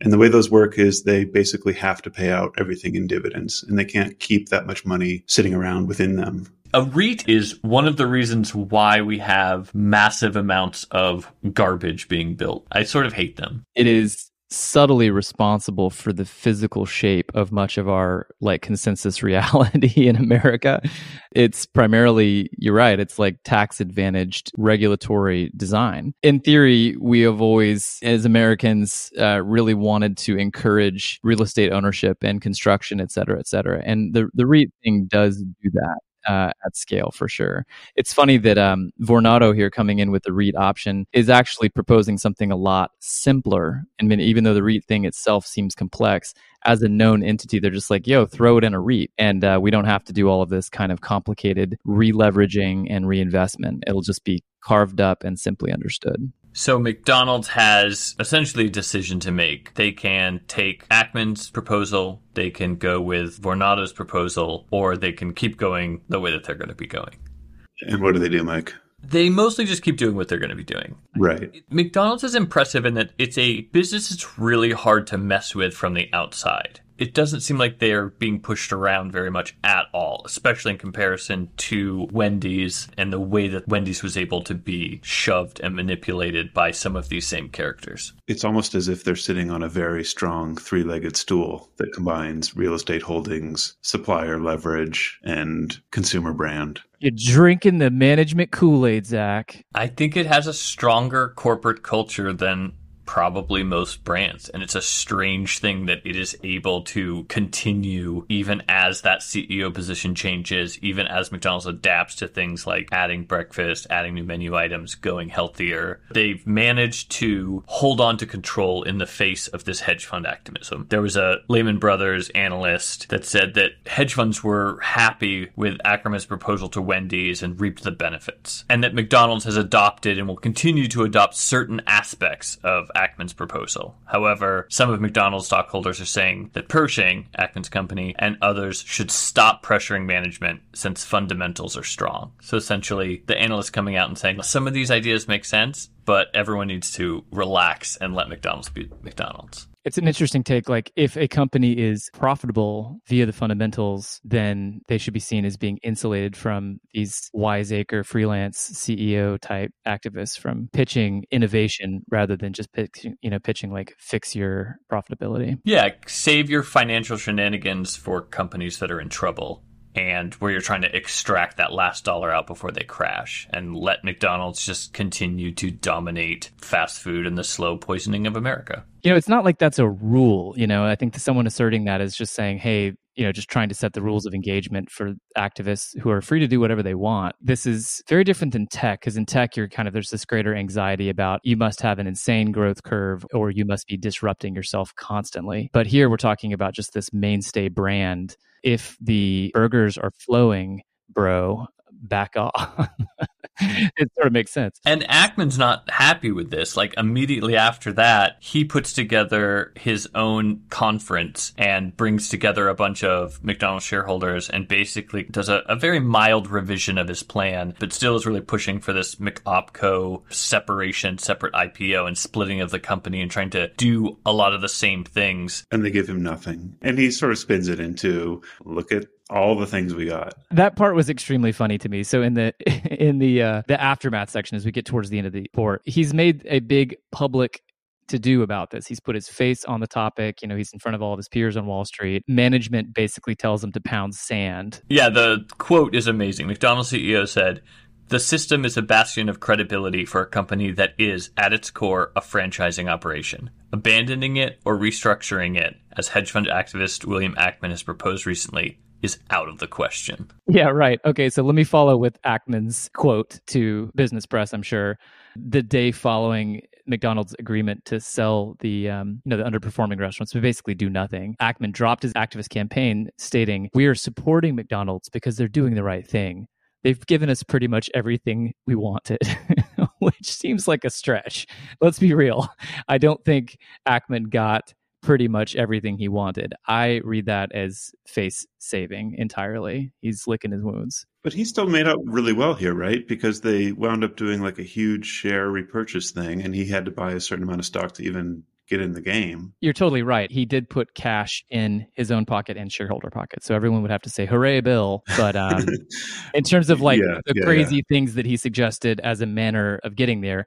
And 0.00 0.12
the 0.12 0.18
way 0.18 0.28
those 0.28 0.50
work 0.50 0.78
is 0.78 1.04
they 1.04 1.24
basically 1.24 1.72
have 1.74 2.02
to 2.02 2.10
pay 2.10 2.30
out 2.30 2.54
everything 2.58 2.96
in 2.96 3.06
dividends 3.06 3.62
and 3.62 3.78
they 3.78 3.84
can't 3.84 4.18
keep 4.18 4.50
that 4.50 4.66
much 4.66 4.84
money 4.84 5.24
sitting 5.26 5.54
around 5.54 5.86
within 5.86 6.16
them. 6.16 6.52
A 6.74 6.82
REIT 6.82 7.28
is 7.28 7.62
one 7.62 7.86
of 7.86 7.96
the 7.96 8.06
reasons 8.06 8.54
why 8.54 9.00
we 9.00 9.18
have 9.20 9.74
massive 9.74 10.36
amounts 10.36 10.84
of 10.90 11.32
garbage 11.52 12.08
being 12.08 12.34
built. 12.34 12.66
I 12.72 12.82
sort 12.82 13.06
of 13.06 13.12
hate 13.12 13.36
them. 13.36 13.64
It 13.74 13.86
is 13.86 14.30
subtly 14.50 15.10
responsible 15.10 15.90
for 15.90 16.12
the 16.12 16.24
physical 16.24 16.86
shape 16.86 17.30
of 17.34 17.50
much 17.52 17.78
of 17.78 17.88
our 17.88 18.28
like 18.40 18.62
consensus 18.62 19.22
reality 19.22 20.06
in 20.06 20.16
America. 20.16 20.80
It's 21.34 21.66
primarily, 21.66 22.48
you're 22.56 22.74
right, 22.74 22.98
it's 22.98 23.18
like 23.18 23.38
tax 23.44 23.80
advantaged 23.80 24.52
regulatory 24.56 25.50
design. 25.56 26.14
In 26.22 26.40
theory, 26.40 26.96
we 27.00 27.20
have 27.20 27.40
always, 27.40 27.98
as 28.02 28.24
Americans, 28.24 29.10
uh, 29.18 29.42
really 29.42 29.74
wanted 29.74 30.16
to 30.18 30.36
encourage 30.38 31.20
real 31.22 31.42
estate 31.42 31.72
ownership 31.72 32.18
and 32.22 32.40
construction, 32.40 33.00
et 33.00 33.10
cetera, 33.10 33.38
et 33.38 33.46
cetera. 33.46 33.82
And 33.84 34.14
the, 34.14 34.28
the 34.34 34.46
REIT 34.46 34.70
thing 34.82 35.06
does 35.10 35.38
do 35.38 35.70
that 35.72 35.98
uh, 36.26 36.50
at 36.64 36.76
scale 36.76 37.10
for 37.12 37.28
sure. 37.28 37.66
It's 37.94 38.12
funny 38.12 38.36
that 38.38 38.58
um, 38.58 38.90
Vornado 39.00 39.54
here 39.54 39.70
coming 39.70 39.98
in 39.98 40.10
with 40.10 40.24
the 40.24 40.32
REIT 40.32 40.56
option 40.56 41.06
is 41.12 41.30
actually 41.30 41.68
proposing 41.68 42.18
something 42.18 42.50
a 42.50 42.56
lot 42.56 42.90
simpler. 42.98 43.84
I 44.00 44.04
mean, 44.04 44.20
even 44.20 44.44
though 44.44 44.54
the 44.54 44.62
REIT 44.62 44.84
thing 44.84 45.04
itself 45.04 45.46
seems 45.46 45.74
complex, 45.74 46.34
as 46.64 46.82
a 46.82 46.88
known 46.88 47.22
entity, 47.22 47.60
they're 47.60 47.70
just 47.70 47.90
like, 47.90 48.06
yo, 48.06 48.26
throw 48.26 48.58
it 48.58 48.64
in 48.64 48.74
a 48.74 48.80
REIT. 48.80 49.10
And 49.18 49.44
uh, 49.44 49.58
we 49.62 49.70
don't 49.70 49.84
have 49.84 50.04
to 50.04 50.12
do 50.12 50.28
all 50.28 50.42
of 50.42 50.48
this 50.48 50.68
kind 50.68 50.90
of 50.90 51.00
complicated 51.00 51.78
re-leveraging 51.84 52.86
and 52.90 53.06
reinvestment. 53.06 53.84
It'll 53.86 54.02
just 54.02 54.24
be 54.24 54.42
carved 54.60 55.00
up 55.00 55.22
and 55.22 55.38
simply 55.38 55.72
understood. 55.72 56.32
So 56.56 56.78
McDonald's 56.78 57.48
has 57.48 58.14
essentially 58.18 58.64
a 58.64 58.70
decision 58.70 59.20
to 59.20 59.30
make. 59.30 59.74
They 59.74 59.92
can 59.92 60.40
take 60.48 60.88
Ackman's 60.88 61.50
proposal, 61.50 62.22
they 62.32 62.48
can 62.48 62.76
go 62.76 62.98
with 62.98 63.38
Vornado's 63.42 63.92
proposal, 63.92 64.66
or 64.70 64.96
they 64.96 65.12
can 65.12 65.34
keep 65.34 65.58
going 65.58 66.00
the 66.08 66.18
way 66.18 66.30
that 66.32 66.44
they're 66.44 66.54
going 66.54 66.70
to 66.70 66.74
be 66.74 66.86
going. 66.86 67.18
And 67.82 68.00
what 68.00 68.14
do 68.14 68.20
they 68.20 68.30
do, 68.30 68.42
Mike? 68.42 68.72
They 69.02 69.28
mostly 69.28 69.66
just 69.66 69.82
keep 69.82 69.98
doing 69.98 70.16
what 70.16 70.28
they're 70.28 70.38
going 70.38 70.48
to 70.48 70.56
be 70.56 70.64
doing. 70.64 70.96
Right. 71.18 71.62
McDonald's 71.68 72.24
is 72.24 72.34
impressive 72.34 72.86
in 72.86 72.94
that 72.94 73.12
it's 73.18 73.36
a 73.36 73.60
business 73.60 74.08
that's 74.08 74.38
really 74.38 74.72
hard 74.72 75.06
to 75.08 75.18
mess 75.18 75.54
with 75.54 75.74
from 75.74 75.92
the 75.92 76.08
outside 76.14 76.80
it 76.98 77.14
doesn't 77.14 77.40
seem 77.40 77.58
like 77.58 77.78
they're 77.78 78.08
being 78.08 78.40
pushed 78.40 78.72
around 78.72 79.12
very 79.12 79.30
much 79.30 79.56
at 79.62 79.86
all, 79.92 80.22
especially 80.24 80.72
in 80.72 80.78
comparison 80.78 81.50
to 81.56 82.08
Wendy's 82.12 82.88
and 82.96 83.12
the 83.12 83.20
way 83.20 83.48
that 83.48 83.68
Wendy's 83.68 84.02
was 84.02 84.16
able 84.16 84.42
to 84.42 84.54
be 84.54 85.00
shoved 85.02 85.60
and 85.60 85.74
manipulated 85.74 86.52
by 86.54 86.70
some 86.70 86.96
of 86.96 87.08
these 87.08 87.26
same 87.26 87.48
characters. 87.48 88.12
It's 88.26 88.44
almost 88.44 88.74
as 88.74 88.88
if 88.88 89.04
they're 89.04 89.16
sitting 89.16 89.50
on 89.50 89.62
a 89.62 89.68
very 89.68 90.04
strong 90.04 90.56
three 90.56 90.84
legged 90.84 91.16
stool 91.16 91.70
that 91.76 91.92
combines 91.92 92.56
real 92.56 92.74
estate 92.74 93.02
holdings, 93.02 93.76
supplier 93.82 94.40
leverage, 94.40 95.18
and 95.22 95.78
consumer 95.90 96.32
brand. 96.32 96.80
You're 96.98 97.12
drinking 97.14 97.78
the 97.78 97.90
management 97.90 98.52
Kool 98.52 98.86
Aid, 98.86 99.06
Zach. 99.06 99.64
I 99.74 99.86
think 99.86 100.16
it 100.16 100.26
has 100.26 100.46
a 100.46 100.54
stronger 100.54 101.28
corporate 101.36 101.82
culture 101.82 102.32
than 102.32 102.72
probably 103.06 103.62
most 103.62 104.04
brands. 104.04 104.48
And 104.48 104.62
it's 104.62 104.74
a 104.74 104.82
strange 104.82 105.60
thing 105.60 105.86
that 105.86 106.02
it 106.04 106.16
is 106.16 106.36
able 106.42 106.82
to 106.82 107.24
continue 107.24 108.26
even 108.28 108.62
as 108.68 109.02
that 109.02 109.20
CEO 109.20 109.72
position 109.72 110.14
changes, 110.14 110.78
even 110.80 111.06
as 111.06 111.32
McDonald's 111.32 111.66
adapts 111.66 112.16
to 112.16 112.28
things 112.28 112.66
like 112.66 112.88
adding 112.92 113.24
breakfast, 113.24 113.86
adding 113.90 114.14
new 114.14 114.24
menu 114.24 114.56
items, 114.56 114.94
going 114.94 115.28
healthier. 115.28 116.00
They've 116.10 116.46
managed 116.46 117.10
to 117.12 117.62
hold 117.66 118.00
on 118.00 118.16
to 118.18 118.26
control 118.26 118.82
in 118.82 118.98
the 118.98 119.06
face 119.06 119.48
of 119.48 119.64
this 119.64 119.80
hedge 119.80 120.04
fund 120.04 120.26
activism. 120.26 120.86
There 120.88 121.02
was 121.02 121.16
a 121.16 121.38
Lehman 121.48 121.78
Brothers 121.78 122.28
analyst 122.30 123.08
that 123.08 123.24
said 123.24 123.54
that 123.54 123.72
hedge 123.86 124.14
funds 124.14 124.42
were 124.42 124.80
happy 124.80 125.50
with 125.56 125.78
Ackerman's 125.84 126.26
proposal 126.26 126.68
to 126.70 126.82
Wendy's 126.82 127.42
and 127.42 127.60
reaped 127.60 127.82
the 127.82 127.90
benefits, 127.90 128.64
and 128.68 128.82
that 128.82 128.94
McDonald's 128.94 129.44
has 129.44 129.56
adopted 129.56 130.18
and 130.18 130.26
will 130.26 130.36
continue 130.36 130.88
to 130.88 131.02
adopt 131.02 131.36
certain 131.36 131.80
aspects 131.86 132.58
of 132.62 132.90
Ackman's 132.96 133.32
proposal. 133.32 133.96
However, 134.06 134.66
some 134.70 134.90
of 134.90 135.00
McDonald's 135.00 135.46
stockholders 135.46 136.00
are 136.00 136.06
saying 136.06 136.50
that 136.54 136.68
Pershing, 136.68 137.28
Ackman's 137.38 137.68
company, 137.68 138.14
and 138.18 138.38
others 138.40 138.82
should 138.82 139.10
stop 139.10 139.64
pressuring 139.64 140.06
management 140.06 140.62
since 140.74 141.04
fundamentals 141.04 141.76
are 141.76 141.84
strong. 141.84 142.32
So 142.40 142.56
essentially, 142.56 143.22
the 143.26 143.38
analysts 143.38 143.70
coming 143.70 143.96
out 143.96 144.08
and 144.08 144.18
saying 144.18 144.42
some 144.42 144.66
of 144.66 144.74
these 144.74 144.90
ideas 144.90 145.28
make 145.28 145.44
sense, 145.44 145.90
but 146.04 146.28
everyone 146.34 146.68
needs 146.68 146.92
to 146.92 147.24
relax 147.30 147.96
and 147.96 148.14
let 148.14 148.28
McDonald's 148.28 148.70
be 148.70 148.90
McDonald's. 149.02 149.66
It's 149.86 149.98
an 149.98 150.08
interesting 150.08 150.42
take. 150.42 150.68
Like, 150.68 150.90
if 150.96 151.16
a 151.16 151.28
company 151.28 151.78
is 151.78 152.10
profitable 152.12 152.98
via 153.06 153.24
the 153.24 153.32
fundamentals, 153.32 154.20
then 154.24 154.80
they 154.88 154.98
should 154.98 155.14
be 155.14 155.20
seen 155.20 155.44
as 155.44 155.56
being 155.56 155.78
insulated 155.84 156.36
from 156.36 156.80
these 156.92 157.30
wiseacre 157.32 158.02
freelance 158.02 158.58
CEO 158.72 159.38
type 159.40 159.70
activists 159.86 160.36
from 160.36 160.68
pitching 160.72 161.24
innovation 161.30 162.02
rather 162.10 162.36
than 162.36 162.52
just 162.52 162.72
pitching, 162.72 163.14
you 163.22 163.30
know, 163.30 163.38
pitching 163.38 163.72
like 163.72 163.94
fix 163.96 164.34
your 164.34 164.80
profitability. 164.90 165.56
Yeah, 165.62 165.90
save 166.08 166.50
your 166.50 166.64
financial 166.64 167.16
shenanigans 167.16 167.94
for 167.94 168.22
companies 168.22 168.80
that 168.80 168.90
are 168.90 169.00
in 169.00 169.08
trouble 169.08 169.62
and 169.96 170.34
where 170.34 170.50
you're 170.50 170.60
trying 170.60 170.82
to 170.82 170.94
extract 170.94 171.56
that 171.56 171.72
last 171.72 172.04
dollar 172.04 172.30
out 172.30 172.46
before 172.46 172.70
they 172.70 172.84
crash 172.84 173.48
and 173.50 173.74
let 173.74 174.04
McDonald's 174.04 174.64
just 174.64 174.92
continue 174.92 175.52
to 175.52 175.70
dominate 175.70 176.50
fast 176.58 177.00
food 177.00 177.26
and 177.26 177.38
the 177.38 177.44
slow 177.44 177.78
poisoning 177.78 178.26
of 178.26 178.36
America. 178.36 178.84
You 179.02 179.10
know, 179.10 179.16
it's 179.16 179.28
not 179.28 179.44
like 179.44 179.58
that's 179.58 179.78
a 179.78 179.88
rule. 179.88 180.54
You 180.56 180.66
know, 180.66 180.84
I 180.84 180.96
think 180.96 181.16
someone 181.16 181.46
asserting 181.46 181.84
that 181.84 182.00
is 182.00 182.14
just 182.14 182.34
saying, 182.34 182.58
hey, 182.58 182.92
you 183.16 183.24
know, 183.24 183.32
just 183.32 183.48
trying 183.48 183.68
to 183.68 183.74
set 183.74 183.94
the 183.94 184.02
rules 184.02 184.26
of 184.26 184.34
engagement 184.34 184.90
for 184.90 185.14
activists 185.36 185.98
who 186.00 186.10
are 186.10 186.20
free 186.20 186.38
to 186.40 186.46
do 186.46 186.60
whatever 186.60 186.82
they 186.82 186.94
want. 186.94 187.34
This 187.40 187.66
is 187.66 188.02
very 188.08 188.24
different 188.24 188.52
than 188.52 188.66
tech 188.66 189.00
because 189.00 189.16
in 189.16 189.26
tech, 189.26 189.56
you're 189.56 189.68
kind 189.68 189.88
of, 189.88 189.94
there's 189.94 190.10
this 190.10 190.24
greater 190.24 190.54
anxiety 190.54 191.08
about 191.08 191.40
you 191.42 191.56
must 191.56 191.80
have 191.80 191.98
an 191.98 192.06
insane 192.06 192.52
growth 192.52 192.82
curve 192.82 193.24
or 193.32 193.50
you 193.50 193.64
must 193.64 193.86
be 193.86 193.96
disrupting 193.96 194.54
yourself 194.54 194.94
constantly. 194.94 195.70
But 195.72 195.86
here 195.86 196.10
we're 196.10 196.18
talking 196.18 196.52
about 196.52 196.74
just 196.74 196.92
this 196.92 197.12
mainstay 197.12 197.68
brand 197.68 198.36
if 198.62 198.96
the 199.00 199.50
burgers 199.54 199.96
are 199.96 200.10
flowing, 200.10 200.82
bro, 201.08 201.66
back 201.90 202.36
off. 202.36 202.88
it 203.60 204.10
sort 204.14 204.26
of 204.26 204.32
makes 204.32 204.52
sense. 204.52 204.80
And 204.84 205.02
Ackman's 205.02 205.58
not 205.58 205.88
happy 205.90 206.30
with 206.30 206.50
this. 206.50 206.76
Like 206.76 206.94
immediately 206.96 207.56
after 207.56 207.92
that, 207.94 208.36
he 208.40 208.64
puts 208.64 208.92
together 208.92 209.72
his 209.76 210.08
own 210.14 210.62
conference 210.68 211.52
and 211.56 211.96
brings 211.96 212.28
together 212.28 212.68
a 212.68 212.74
bunch 212.74 213.02
of 213.02 213.42
McDonald's 213.42 213.84
shareholders 213.84 214.50
and 214.50 214.68
basically 214.68 215.24
does 215.24 215.48
a, 215.48 215.62
a 215.66 215.76
very 215.76 216.00
mild 216.00 216.50
revision 216.50 216.98
of 216.98 217.08
his 217.08 217.22
plan, 217.22 217.74
but 217.78 217.92
still 217.92 218.16
is 218.16 218.26
really 218.26 218.40
pushing 218.40 218.80
for 218.80 218.92
this 218.92 219.16
McOpCo 219.16 220.22
separation, 220.32 221.18
separate 221.18 221.54
IPO 221.54 222.06
and 222.06 222.18
splitting 222.18 222.60
of 222.60 222.70
the 222.70 222.78
company 222.78 223.22
and 223.22 223.30
trying 223.30 223.50
to 223.50 223.68
do 223.76 224.18
a 224.26 224.32
lot 224.32 224.52
of 224.52 224.60
the 224.60 224.68
same 224.68 225.04
things. 225.04 225.64
And 225.70 225.84
they 225.84 225.90
give 225.90 226.08
him 226.08 226.22
nothing. 226.22 226.76
And 226.82 226.98
he 226.98 227.10
sort 227.10 227.32
of 227.32 227.38
spins 227.38 227.68
it 227.68 227.80
into 227.80 228.42
look 228.64 228.92
at 228.92 229.06
all 229.30 229.56
the 229.56 229.66
things 229.66 229.94
we 229.94 230.06
got. 230.06 230.34
That 230.50 230.76
part 230.76 230.94
was 230.94 231.10
extremely 231.10 231.52
funny 231.52 231.78
to 231.78 231.88
me. 231.88 232.02
So 232.02 232.22
in 232.22 232.34
the 232.34 232.54
in 232.90 233.18
the 233.18 233.42
uh, 233.42 233.62
the 233.66 233.80
aftermath 233.80 234.30
section, 234.30 234.56
as 234.56 234.64
we 234.64 234.72
get 234.72 234.86
towards 234.86 235.10
the 235.10 235.18
end 235.18 235.26
of 235.26 235.32
the 235.32 235.42
report, 235.42 235.82
he's 235.84 236.14
made 236.14 236.42
a 236.48 236.60
big 236.60 236.96
public 237.12 237.62
to 238.08 238.18
do 238.18 238.42
about 238.42 238.70
this. 238.70 238.86
He's 238.86 239.00
put 239.00 239.14
his 239.14 239.28
face 239.28 239.64
on 239.64 239.80
the 239.80 239.86
topic. 239.86 240.42
You 240.42 240.48
know, 240.48 240.56
he's 240.56 240.72
in 240.72 240.78
front 240.78 240.94
of 240.94 241.02
all 241.02 241.12
of 241.12 241.18
his 241.18 241.28
peers 241.28 241.56
on 241.56 241.66
Wall 241.66 241.84
Street. 241.84 242.22
Management 242.28 242.94
basically 242.94 243.34
tells 243.34 243.64
him 243.64 243.72
to 243.72 243.80
pound 243.80 244.14
sand. 244.14 244.80
Yeah, 244.88 245.08
the 245.08 245.44
quote 245.58 245.94
is 245.94 246.06
amazing. 246.06 246.46
McDonald's 246.46 246.92
CEO 246.92 247.26
said, 247.26 247.62
the 248.08 248.20
system 248.20 248.64
is 248.64 248.76
a 248.76 248.82
bastion 248.82 249.28
of 249.28 249.40
credibility 249.40 250.04
for 250.04 250.20
a 250.20 250.26
company 250.26 250.70
that 250.70 250.94
is, 250.96 251.30
at 251.36 251.52
its 251.52 251.70
core, 251.70 252.12
a 252.14 252.20
franchising 252.20 252.88
operation. 252.88 253.50
Abandoning 253.72 254.36
it 254.36 254.60
or 254.64 254.78
restructuring 254.78 255.58
it, 255.58 255.74
as 255.96 256.06
hedge 256.08 256.30
fund 256.30 256.46
activist 256.46 257.04
William 257.04 257.34
Ackman 257.34 257.70
has 257.70 257.82
proposed 257.82 258.24
recently, 258.24 258.78
is 259.06 259.18
out 259.30 259.48
of 259.48 259.58
the 259.58 259.66
question. 259.68 260.28
Yeah, 260.48 260.68
right. 260.68 261.00
Okay, 261.04 261.30
so 261.30 261.42
let 261.42 261.54
me 261.54 261.64
follow 261.64 261.96
with 261.96 262.20
Ackman's 262.22 262.90
quote 262.92 263.40
to 263.46 263.90
Business 263.94 264.26
Press, 264.26 264.52
I'm 264.52 264.62
sure. 264.62 264.98
The 265.36 265.62
day 265.62 265.92
following 265.92 266.62
McDonald's 266.86 267.34
agreement 267.38 267.84
to 267.86 268.00
sell 268.00 268.56
the 268.60 268.90
um, 268.90 269.22
you 269.24 269.30
know 269.30 269.36
the 269.36 269.44
underperforming 269.44 270.00
restaurants, 270.00 270.32
to 270.32 270.40
basically 270.40 270.74
do 270.74 270.90
nothing. 270.90 271.36
Ackman 271.40 271.72
dropped 271.72 272.02
his 272.02 272.12
activist 272.14 272.48
campaign, 272.50 273.08
stating, 273.16 273.70
"We 273.74 273.86
are 273.86 273.94
supporting 273.94 274.54
McDonald's 274.56 275.08
because 275.08 275.36
they're 275.36 275.48
doing 275.48 275.74
the 275.74 275.84
right 275.84 276.06
thing. 276.06 276.46
They've 276.82 277.06
given 277.06 277.30
us 277.30 277.42
pretty 277.42 277.68
much 277.68 277.90
everything 277.94 278.54
we 278.66 278.74
wanted." 278.74 279.20
Which 280.00 280.24
seems 280.24 280.68
like 280.68 280.84
a 280.84 280.90
stretch. 280.90 281.46
Let's 281.80 281.98
be 281.98 282.12
real. 282.14 282.48
I 282.88 282.98
don't 282.98 283.24
think 283.24 283.58
Ackman 283.88 284.30
got 284.30 284.74
pretty 285.06 285.28
much 285.28 285.54
everything 285.54 285.96
he 285.96 286.08
wanted. 286.08 286.52
I 286.66 287.00
read 287.04 287.26
that 287.26 287.52
as 287.52 287.92
face 288.06 288.44
saving 288.58 289.14
entirely. 289.16 289.92
He's 290.00 290.26
licking 290.26 290.50
his 290.50 290.64
wounds. 290.64 291.06
But 291.22 291.32
he 291.32 291.44
still 291.44 291.68
made 291.68 291.86
out 291.86 292.00
really 292.04 292.32
well 292.32 292.54
here, 292.54 292.74
right? 292.74 293.06
Because 293.06 293.40
they 293.40 293.70
wound 293.70 294.02
up 294.02 294.16
doing 294.16 294.42
like 294.42 294.58
a 294.58 294.64
huge 294.64 295.06
share 295.06 295.48
repurchase 295.48 296.10
thing, 296.10 296.42
and 296.42 296.54
he 296.54 296.66
had 296.66 296.84
to 296.86 296.90
buy 296.90 297.12
a 297.12 297.20
certain 297.20 297.44
amount 297.44 297.60
of 297.60 297.66
stock 297.66 297.92
to 297.92 298.02
even 298.02 298.42
get 298.68 298.80
in 298.80 298.94
the 298.94 299.00
game. 299.00 299.54
You're 299.60 299.72
totally 299.72 300.02
right. 300.02 300.28
He 300.28 300.44
did 300.44 300.68
put 300.68 300.92
cash 300.94 301.44
in 301.50 301.86
his 301.94 302.10
own 302.10 302.26
pocket 302.26 302.56
and 302.56 302.72
shareholder 302.72 303.10
pocket. 303.10 303.44
So 303.44 303.54
everyone 303.54 303.82
would 303.82 303.92
have 303.92 304.02
to 304.02 304.10
say, 304.10 304.26
hooray, 304.26 304.60
Bill. 304.60 305.04
But 305.16 305.36
um, 305.36 305.66
in 306.34 306.42
terms 306.42 306.68
of 306.68 306.80
like 306.80 306.98
yeah, 306.98 307.20
the 307.26 307.34
yeah, 307.36 307.44
crazy 307.44 307.76
yeah. 307.76 307.82
things 307.88 308.14
that 308.14 308.26
he 308.26 308.36
suggested 308.36 309.00
as 309.04 309.20
a 309.20 309.26
manner 309.26 309.78
of 309.84 309.94
getting 309.94 310.20
there, 310.20 310.46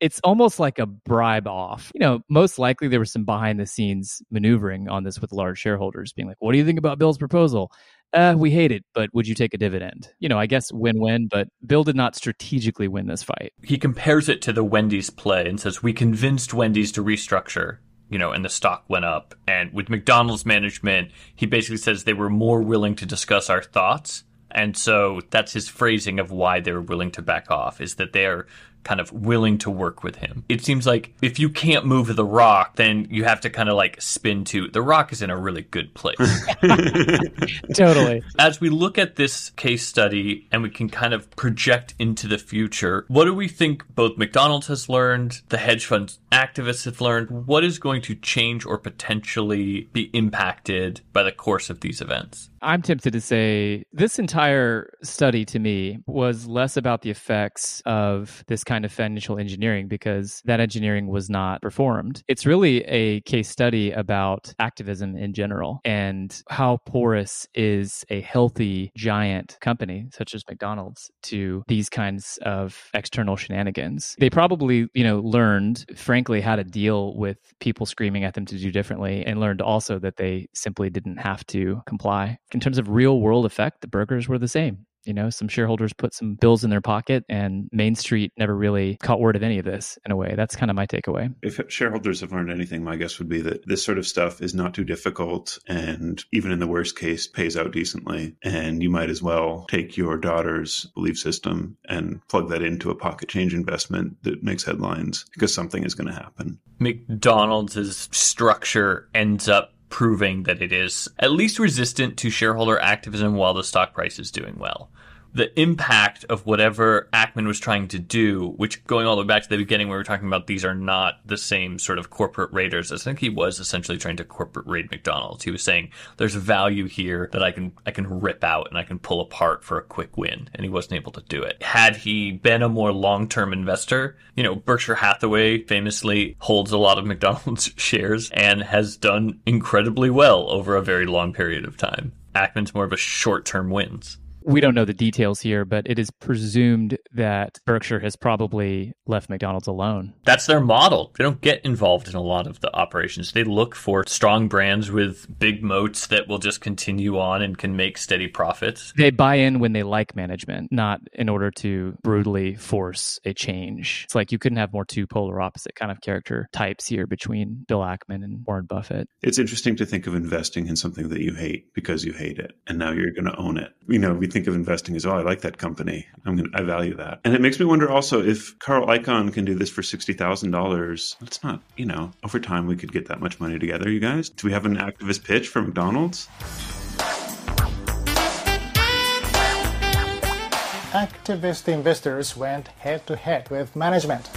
it's 0.00 0.20
almost 0.22 0.60
like 0.60 0.78
a 0.78 0.86
bribe 0.86 1.46
off. 1.46 1.90
You 1.94 2.00
know, 2.00 2.20
most 2.28 2.58
likely 2.58 2.88
there 2.88 3.00
was 3.00 3.12
some 3.12 3.24
behind 3.24 3.58
the 3.58 3.66
scenes 3.66 4.22
maneuvering 4.30 4.88
on 4.88 5.04
this 5.04 5.20
with 5.20 5.32
large 5.32 5.58
shareholders 5.58 6.12
being 6.12 6.28
like, 6.28 6.36
what 6.40 6.52
do 6.52 6.58
you 6.58 6.64
think 6.64 6.78
about 6.78 6.98
Bill's 6.98 7.18
proposal? 7.18 7.72
Uh, 8.12 8.34
we 8.38 8.50
hate 8.50 8.72
it, 8.72 8.84
but 8.94 9.10
would 9.12 9.28
you 9.28 9.34
take 9.34 9.52
a 9.52 9.58
dividend? 9.58 10.08
You 10.18 10.28
know, 10.28 10.38
I 10.38 10.46
guess 10.46 10.72
win 10.72 10.98
win, 10.98 11.28
but 11.28 11.48
Bill 11.66 11.84
did 11.84 11.96
not 11.96 12.16
strategically 12.16 12.88
win 12.88 13.06
this 13.06 13.22
fight. 13.22 13.52
He 13.62 13.76
compares 13.76 14.28
it 14.28 14.40
to 14.42 14.52
the 14.52 14.64
Wendy's 14.64 15.10
play 15.10 15.46
and 15.46 15.60
says, 15.60 15.82
We 15.82 15.92
convinced 15.92 16.54
Wendy's 16.54 16.92
to 16.92 17.04
restructure, 17.04 17.78
you 18.08 18.18
know, 18.18 18.32
and 18.32 18.44
the 18.44 18.48
stock 18.48 18.84
went 18.88 19.04
up. 19.04 19.34
And 19.46 19.74
with 19.74 19.90
McDonald's 19.90 20.46
management, 20.46 21.10
he 21.34 21.44
basically 21.44 21.76
says 21.76 22.04
they 22.04 22.14
were 22.14 22.30
more 22.30 22.62
willing 22.62 22.94
to 22.96 23.06
discuss 23.06 23.50
our 23.50 23.62
thoughts. 23.62 24.24
And 24.50 24.74
so 24.74 25.20
that's 25.28 25.52
his 25.52 25.68
phrasing 25.68 26.18
of 26.18 26.30
why 26.30 26.60
they 26.60 26.72
were 26.72 26.80
willing 26.80 27.10
to 27.12 27.22
back 27.22 27.50
off 27.50 27.82
is 27.82 27.96
that 27.96 28.14
they 28.14 28.24
are 28.24 28.46
kind 28.88 29.00
of 29.02 29.12
willing 29.12 29.58
to 29.58 29.70
work 29.70 30.02
with 30.02 30.16
him. 30.16 30.42
It 30.48 30.64
seems 30.64 30.86
like 30.86 31.12
if 31.20 31.38
you 31.38 31.50
can't 31.50 31.84
move 31.84 32.16
the 32.16 32.24
rock, 32.24 32.76
then 32.76 33.06
you 33.10 33.24
have 33.24 33.42
to 33.42 33.50
kind 33.50 33.68
of 33.68 33.76
like 33.76 34.00
spin 34.00 34.44
to 34.44 34.68
the 34.68 34.80
rock 34.80 35.12
is 35.12 35.20
in 35.20 35.28
a 35.28 35.36
really 35.36 35.60
good 35.60 35.92
place. 35.92 36.16
totally. 37.74 38.22
As 38.38 38.62
we 38.62 38.70
look 38.70 38.96
at 38.96 39.16
this 39.16 39.50
case 39.50 39.86
study 39.86 40.48
and 40.50 40.62
we 40.62 40.70
can 40.70 40.88
kind 40.88 41.12
of 41.12 41.30
project 41.32 41.96
into 41.98 42.26
the 42.26 42.38
future, 42.38 43.04
what 43.08 43.26
do 43.26 43.34
we 43.34 43.46
think 43.46 43.84
both 43.94 44.16
McDonald's 44.16 44.68
has 44.68 44.88
learned, 44.88 45.42
the 45.50 45.58
hedge 45.58 45.84
fund 45.84 46.16
activists 46.32 46.86
have 46.86 47.02
learned? 47.02 47.46
What 47.46 47.64
is 47.64 47.78
going 47.78 48.00
to 48.02 48.14
change 48.14 48.64
or 48.64 48.78
potentially 48.78 49.90
be 49.92 50.04
impacted 50.14 51.02
by 51.12 51.24
the 51.24 51.32
course 51.32 51.68
of 51.68 51.80
these 51.80 52.00
events? 52.00 52.48
I'm 52.62 52.82
tempted 52.82 53.12
to 53.12 53.20
say 53.20 53.84
this 53.92 54.18
entire 54.18 54.92
study 55.02 55.44
to 55.46 55.58
me 55.58 55.98
was 56.06 56.46
less 56.46 56.76
about 56.76 57.02
the 57.02 57.10
effects 57.10 57.82
of 57.86 58.44
this 58.48 58.64
kind 58.64 58.84
of 58.84 58.92
financial 58.92 59.38
engineering 59.38 59.88
because 59.88 60.42
that 60.44 60.60
engineering 60.60 61.08
was 61.08 61.30
not 61.30 61.62
performed. 61.62 62.22
It's 62.28 62.46
really 62.46 62.82
a 62.84 63.20
case 63.22 63.48
study 63.48 63.92
about 63.92 64.52
activism 64.58 65.16
in 65.16 65.32
general 65.32 65.80
and 65.84 66.42
how 66.48 66.78
porous 66.86 67.46
is 67.54 68.04
a 68.08 68.20
healthy 68.20 68.92
giant 68.96 69.56
company 69.60 70.08
such 70.12 70.34
as 70.34 70.42
McDonald's 70.48 71.10
to 71.22 71.62
these 71.68 71.88
kinds 71.88 72.38
of 72.42 72.90
external 72.94 73.36
shenanigans. 73.36 74.16
They 74.18 74.30
probably, 74.30 74.88
you 74.94 75.04
know, 75.04 75.20
learned 75.20 75.84
frankly 75.96 76.40
how 76.40 76.56
to 76.56 76.64
deal 76.64 77.16
with 77.16 77.38
people 77.60 77.86
screaming 77.86 78.24
at 78.24 78.34
them 78.34 78.46
to 78.46 78.58
do 78.58 78.70
differently 78.70 79.24
and 79.24 79.40
learned 79.40 79.62
also 79.62 79.98
that 79.98 80.16
they 80.16 80.48
simply 80.54 80.90
didn't 80.90 81.18
have 81.18 81.46
to 81.46 81.82
comply 81.86 82.38
in 82.52 82.60
terms 82.60 82.78
of 82.78 82.88
real 82.88 83.20
world 83.20 83.46
effect, 83.46 83.80
the 83.80 83.88
burgers 83.88 84.28
were 84.28 84.38
the 84.38 84.48
same. 84.48 84.86
You 85.04 85.14
know, 85.14 85.30
some 85.30 85.48
shareholders 85.48 85.94
put 85.94 86.12
some 86.12 86.34
bills 86.34 86.64
in 86.64 86.70
their 86.70 86.82
pocket, 86.82 87.24
and 87.30 87.68
Main 87.72 87.94
Street 87.94 88.32
never 88.36 88.54
really 88.54 88.96
caught 88.96 89.20
word 89.20 89.36
of 89.36 89.42
any 89.42 89.58
of 89.58 89.64
this 89.64 89.98
in 90.04 90.12
a 90.12 90.16
way. 90.16 90.34
That's 90.36 90.54
kind 90.56 90.70
of 90.70 90.76
my 90.76 90.86
takeaway. 90.86 91.34
If 91.40 91.60
shareholders 91.68 92.20
have 92.20 92.32
learned 92.32 92.50
anything, 92.50 92.84
my 92.84 92.96
guess 92.96 93.18
would 93.18 93.28
be 93.28 93.40
that 93.42 93.66
this 93.66 93.82
sort 93.82 93.96
of 93.96 94.06
stuff 94.06 94.42
is 94.42 94.54
not 94.54 94.74
too 94.74 94.84
difficult 94.84 95.58
and 95.66 96.22
even 96.32 96.52
in 96.52 96.58
the 96.58 96.66
worst 96.66 96.98
case 96.98 97.26
pays 97.26 97.56
out 97.56 97.72
decently. 97.72 98.36
And 98.42 98.82
you 98.82 98.90
might 98.90 99.08
as 99.08 99.22
well 99.22 99.64
take 99.70 99.96
your 99.96 100.18
daughter's 100.18 100.84
belief 100.94 101.18
system 101.18 101.78
and 101.88 102.20
plug 102.28 102.50
that 102.50 102.62
into 102.62 102.90
a 102.90 102.94
pocket 102.94 103.30
change 103.30 103.54
investment 103.54 104.22
that 104.24 104.42
makes 104.42 104.64
headlines 104.64 105.24
because 105.32 105.54
something 105.54 105.84
is 105.84 105.94
going 105.94 106.08
to 106.08 106.20
happen. 106.20 106.58
McDonald's 106.80 108.08
structure 108.14 109.08
ends 109.14 109.48
up 109.48 109.72
proving 109.88 110.44
that 110.44 110.62
it 110.62 110.72
is 110.72 111.08
at 111.18 111.32
least 111.32 111.58
resistant 111.58 112.16
to 112.18 112.30
shareholder 112.30 112.78
activism 112.78 113.34
while 113.34 113.54
the 113.54 113.64
stock 113.64 113.94
price 113.94 114.18
is 114.18 114.30
doing 114.30 114.56
well. 114.58 114.90
The 115.34 115.58
impact 115.60 116.24
of 116.24 116.46
whatever 116.46 117.08
Ackman 117.12 117.46
was 117.46 117.60
trying 117.60 117.88
to 117.88 117.98
do, 117.98 118.54
which 118.56 118.84
going 118.86 119.06
all 119.06 119.16
the 119.16 119.22
way 119.22 119.28
back 119.28 119.42
to 119.42 119.48
the 119.48 119.56
beginning, 119.56 119.88
we 119.88 119.94
were 119.94 120.04
talking 120.04 120.26
about 120.26 120.46
these 120.46 120.64
are 120.64 120.74
not 120.74 121.20
the 121.26 121.36
same 121.36 121.78
sort 121.78 121.98
of 121.98 122.10
corporate 122.10 122.52
raiders. 122.52 122.92
I 122.92 122.96
think 122.96 123.18
he 123.18 123.28
was 123.28 123.60
essentially 123.60 123.98
trying 123.98 124.16
to 124.16 124.24
corporate 124.24 124.66
raid 124.66 124.90
McDonald's. 124.90 125.44
He 125.44 125.50
was 125.50 125.62
saying 125.62 125.90
there's 126.16 126.34
value 126.34 126.86
here 126.86 127.28
that 127.32 127.42
I 127.42 127.52
can 127.52 127.72
I 127.86 127.90
can 127.90 128.20
rip 128.20 128.42
out 128.42 128.68
and 128.68 128.78
I 128.78 128.84
can 128.84 128.98
pull 128.98 129.20
apart 129.20 129.64
for 129.64 129.78
a 129.78 129.82
quick 129.82 130.16
win, 130.16 130.48
and 130.54 130.64
he 130.64 130.70
wasn't 130.70 130.94
able 130.94 131.12
to 131.12 131.22
do 131.22 131.42
it. 131.42 131.62
Had 131.62 131.96
he 131.96 132.32
been 132.32 132.62
a 132.62 132.68
more 132.68 132.92
long 132.92 133.28
term 133.28 133.52
investor, 133.52 134.16
you 134.34 134.42
know, 134.42 134.54
Berkshire 134.54 134.94
Hathaway 134.94 135.62
famously 135.64 136.36
holds 136.40 136.72
a 136.72 136.78
lot 136.78 136.98
of 136.98 137.06
McDonald's 137.08 137.70
shares 137.76 138.30
and 138.30 138.62
has 138.62 138.96
done 138.96 139.40
incredibly 139.46 140.10
well 140.10 140.50
over 140.50 140.76
a 140.76 140.82
very 140.82 141.06
long 141.06 141.32
period 141.32 141.64
of 141.64 141.76
time. 141.76 142.12
Ackman's 142.34 142.74
more 142.74 142.84
of 142.84 142.92
a 142.92 142.96
short 142.96 143.44
term 143.44 143.70
wins 143.70 144.18
we 144.42 144.60
don't 144.60 144.74
know 144.74 144.84
the 144.84 144.94
details 144.94 145.40
here, 145.40 145.64
but 145.64 145.88
it 145.88 145.98
is 145.98 146.10
presumed 146.10 146.98
that 147.12 147.58
Berkshire 147.66 148.00
has 148.00 148.16
probably 148.16 148.94
left 149.06 149.28
McDonald's 149.28 149.66
alone. 149.66 150.14
That's 150.24 150.46
their 150.46 150.60
model. 150.60 151.12
They 151.16 151.24
don't 151.24 151.40
get 151.40 151.64
involved 151.64 152.08
in 152.08 152.14
a 152.14 152.22
lot 152.22 152.46
of 152.46 152.60
the 152.60 152.74
operations. 152.74 153.32
They 153.32 153.44
look 153.44 153.74
for 153.74 154.04
strong 154.06 154.48
brands 154.48 154.90
with 154.90 155.26
big 155.38 155.62
moats 155.62 156.06
that 156.08 156.28
will 156.28 156.38
just 156.38 156.60
continue 156.60 157.18
on 157.18 157.42
and 157.42 157.58
can 157.58 157.76
make 157.76 157.98
steady 157.98 158.28
profits. 158.28 158.92
They 158.96 159.10
buy 159.10 159.36
in 159.36 159.58
when 159.58 159.72
they 159.72 159.82
like 159.82 160.14
management, 160.14 160.70
not 160.72 161.00
in 161.12 161.28
order 161.28 161.50
to 161.52 161.96
brutally 162.02 162.54
force 162.54 163.18
a 163.24 163.34
change. 163.34 164.02
It's 164.04 164.14
like 164.14 164.32
you 164.32 164.38
couldn't 164.38 164.58
have 164.58 164.72
more 164.72 164.84
two 164.84 165.06
polar 165.06 165.40
opposite 165.40 165.74
kind 165.74 165.90
of 165.90 166.00
character 166.00 166.48
types 166.52 166.86
here 166.86 167.06
between 167.06 167.64
Bill 167.66 167.80
Ackman 167.80 168.24
and 168.24 168.44
Warren 168.46 168.66
Buffett. 168.66 169.08
It's 169.22 169.38
interesting 169.38 169.76
to 169.76 169.86
think 169.86 170.06
of 170.06 170.14
investing 170.14 170.68
in 170.68 170.76
something 170.76 171.08
that 171.08 171.20
you 171.20 171.34
hate 171.34 171.72
because 171.74 172.04
you 172.04 172.12
hate 172.12 172.38
it, 172.38 172.52
and 172.66 172.78
now 172.78 172.92
you're 172.92 173.12
going 173.12 173.24
to 173.24 173.36
own 173.36 173.58
it. 173.58 173.72
You 173.88 173.98
know, 173.98 174.14
we 174.14 174.27
think 174.28 174.46
of 174.46 174.54
investing 174.54 174.96
as, 174.96 175.06
oh, 175.06 175.12
I 175.12 175.22
like 175.22 175.40
that 175.42 175.58
company. 175.58 176.06
I'm 176.24 176.36
gonna, 176.36 176.48
I 176.54 176.62
value 176.62 176.94
that. 176.96 177.20
And 177.24 177.34
it 177.34 177.40
makes 177.40 177.58
me 177.58 177.66
wonder 177.66 177.90
also 177.90 178.22
if 178.24 178.58
Carl 178.58 178.86
Icahn 178.86 179.32
can 179.32 179.44
do 179.44 179.54
this 179.54 179.70
for 179.70 179.82
$60,000, 179.82 181.18
that's 181.18 181.42
not, 181.42 181.62
you 181.76 181.86
know, 181.86 182.12
over 182.24 182.38
time 182.40 182.66
we 182.66 182.76
could 182.76 182.92
get 182.92 183.08
that 183.08 183.20
much 183.20 183.40
money 183.40 183.58
together, 183.58 183.90
you 183.90 184.00
guys. 184.00 184.28
Do 184.28 184.46
we 184.46 184.52
have 184.52 184.66
an 184.66 184.76
activist 184.76 185.24
pitch 185.24 185.48
for 185.48 185.62
McDonald's? 185.62 186.28
Activist 190.92 191.68
investors 191.68 192.36
went 192.36 192.68
head 192.68 193.06
to 193.06 193.16
head 193.16 193.50
with 193.50 193.76
management. 193.76 194.30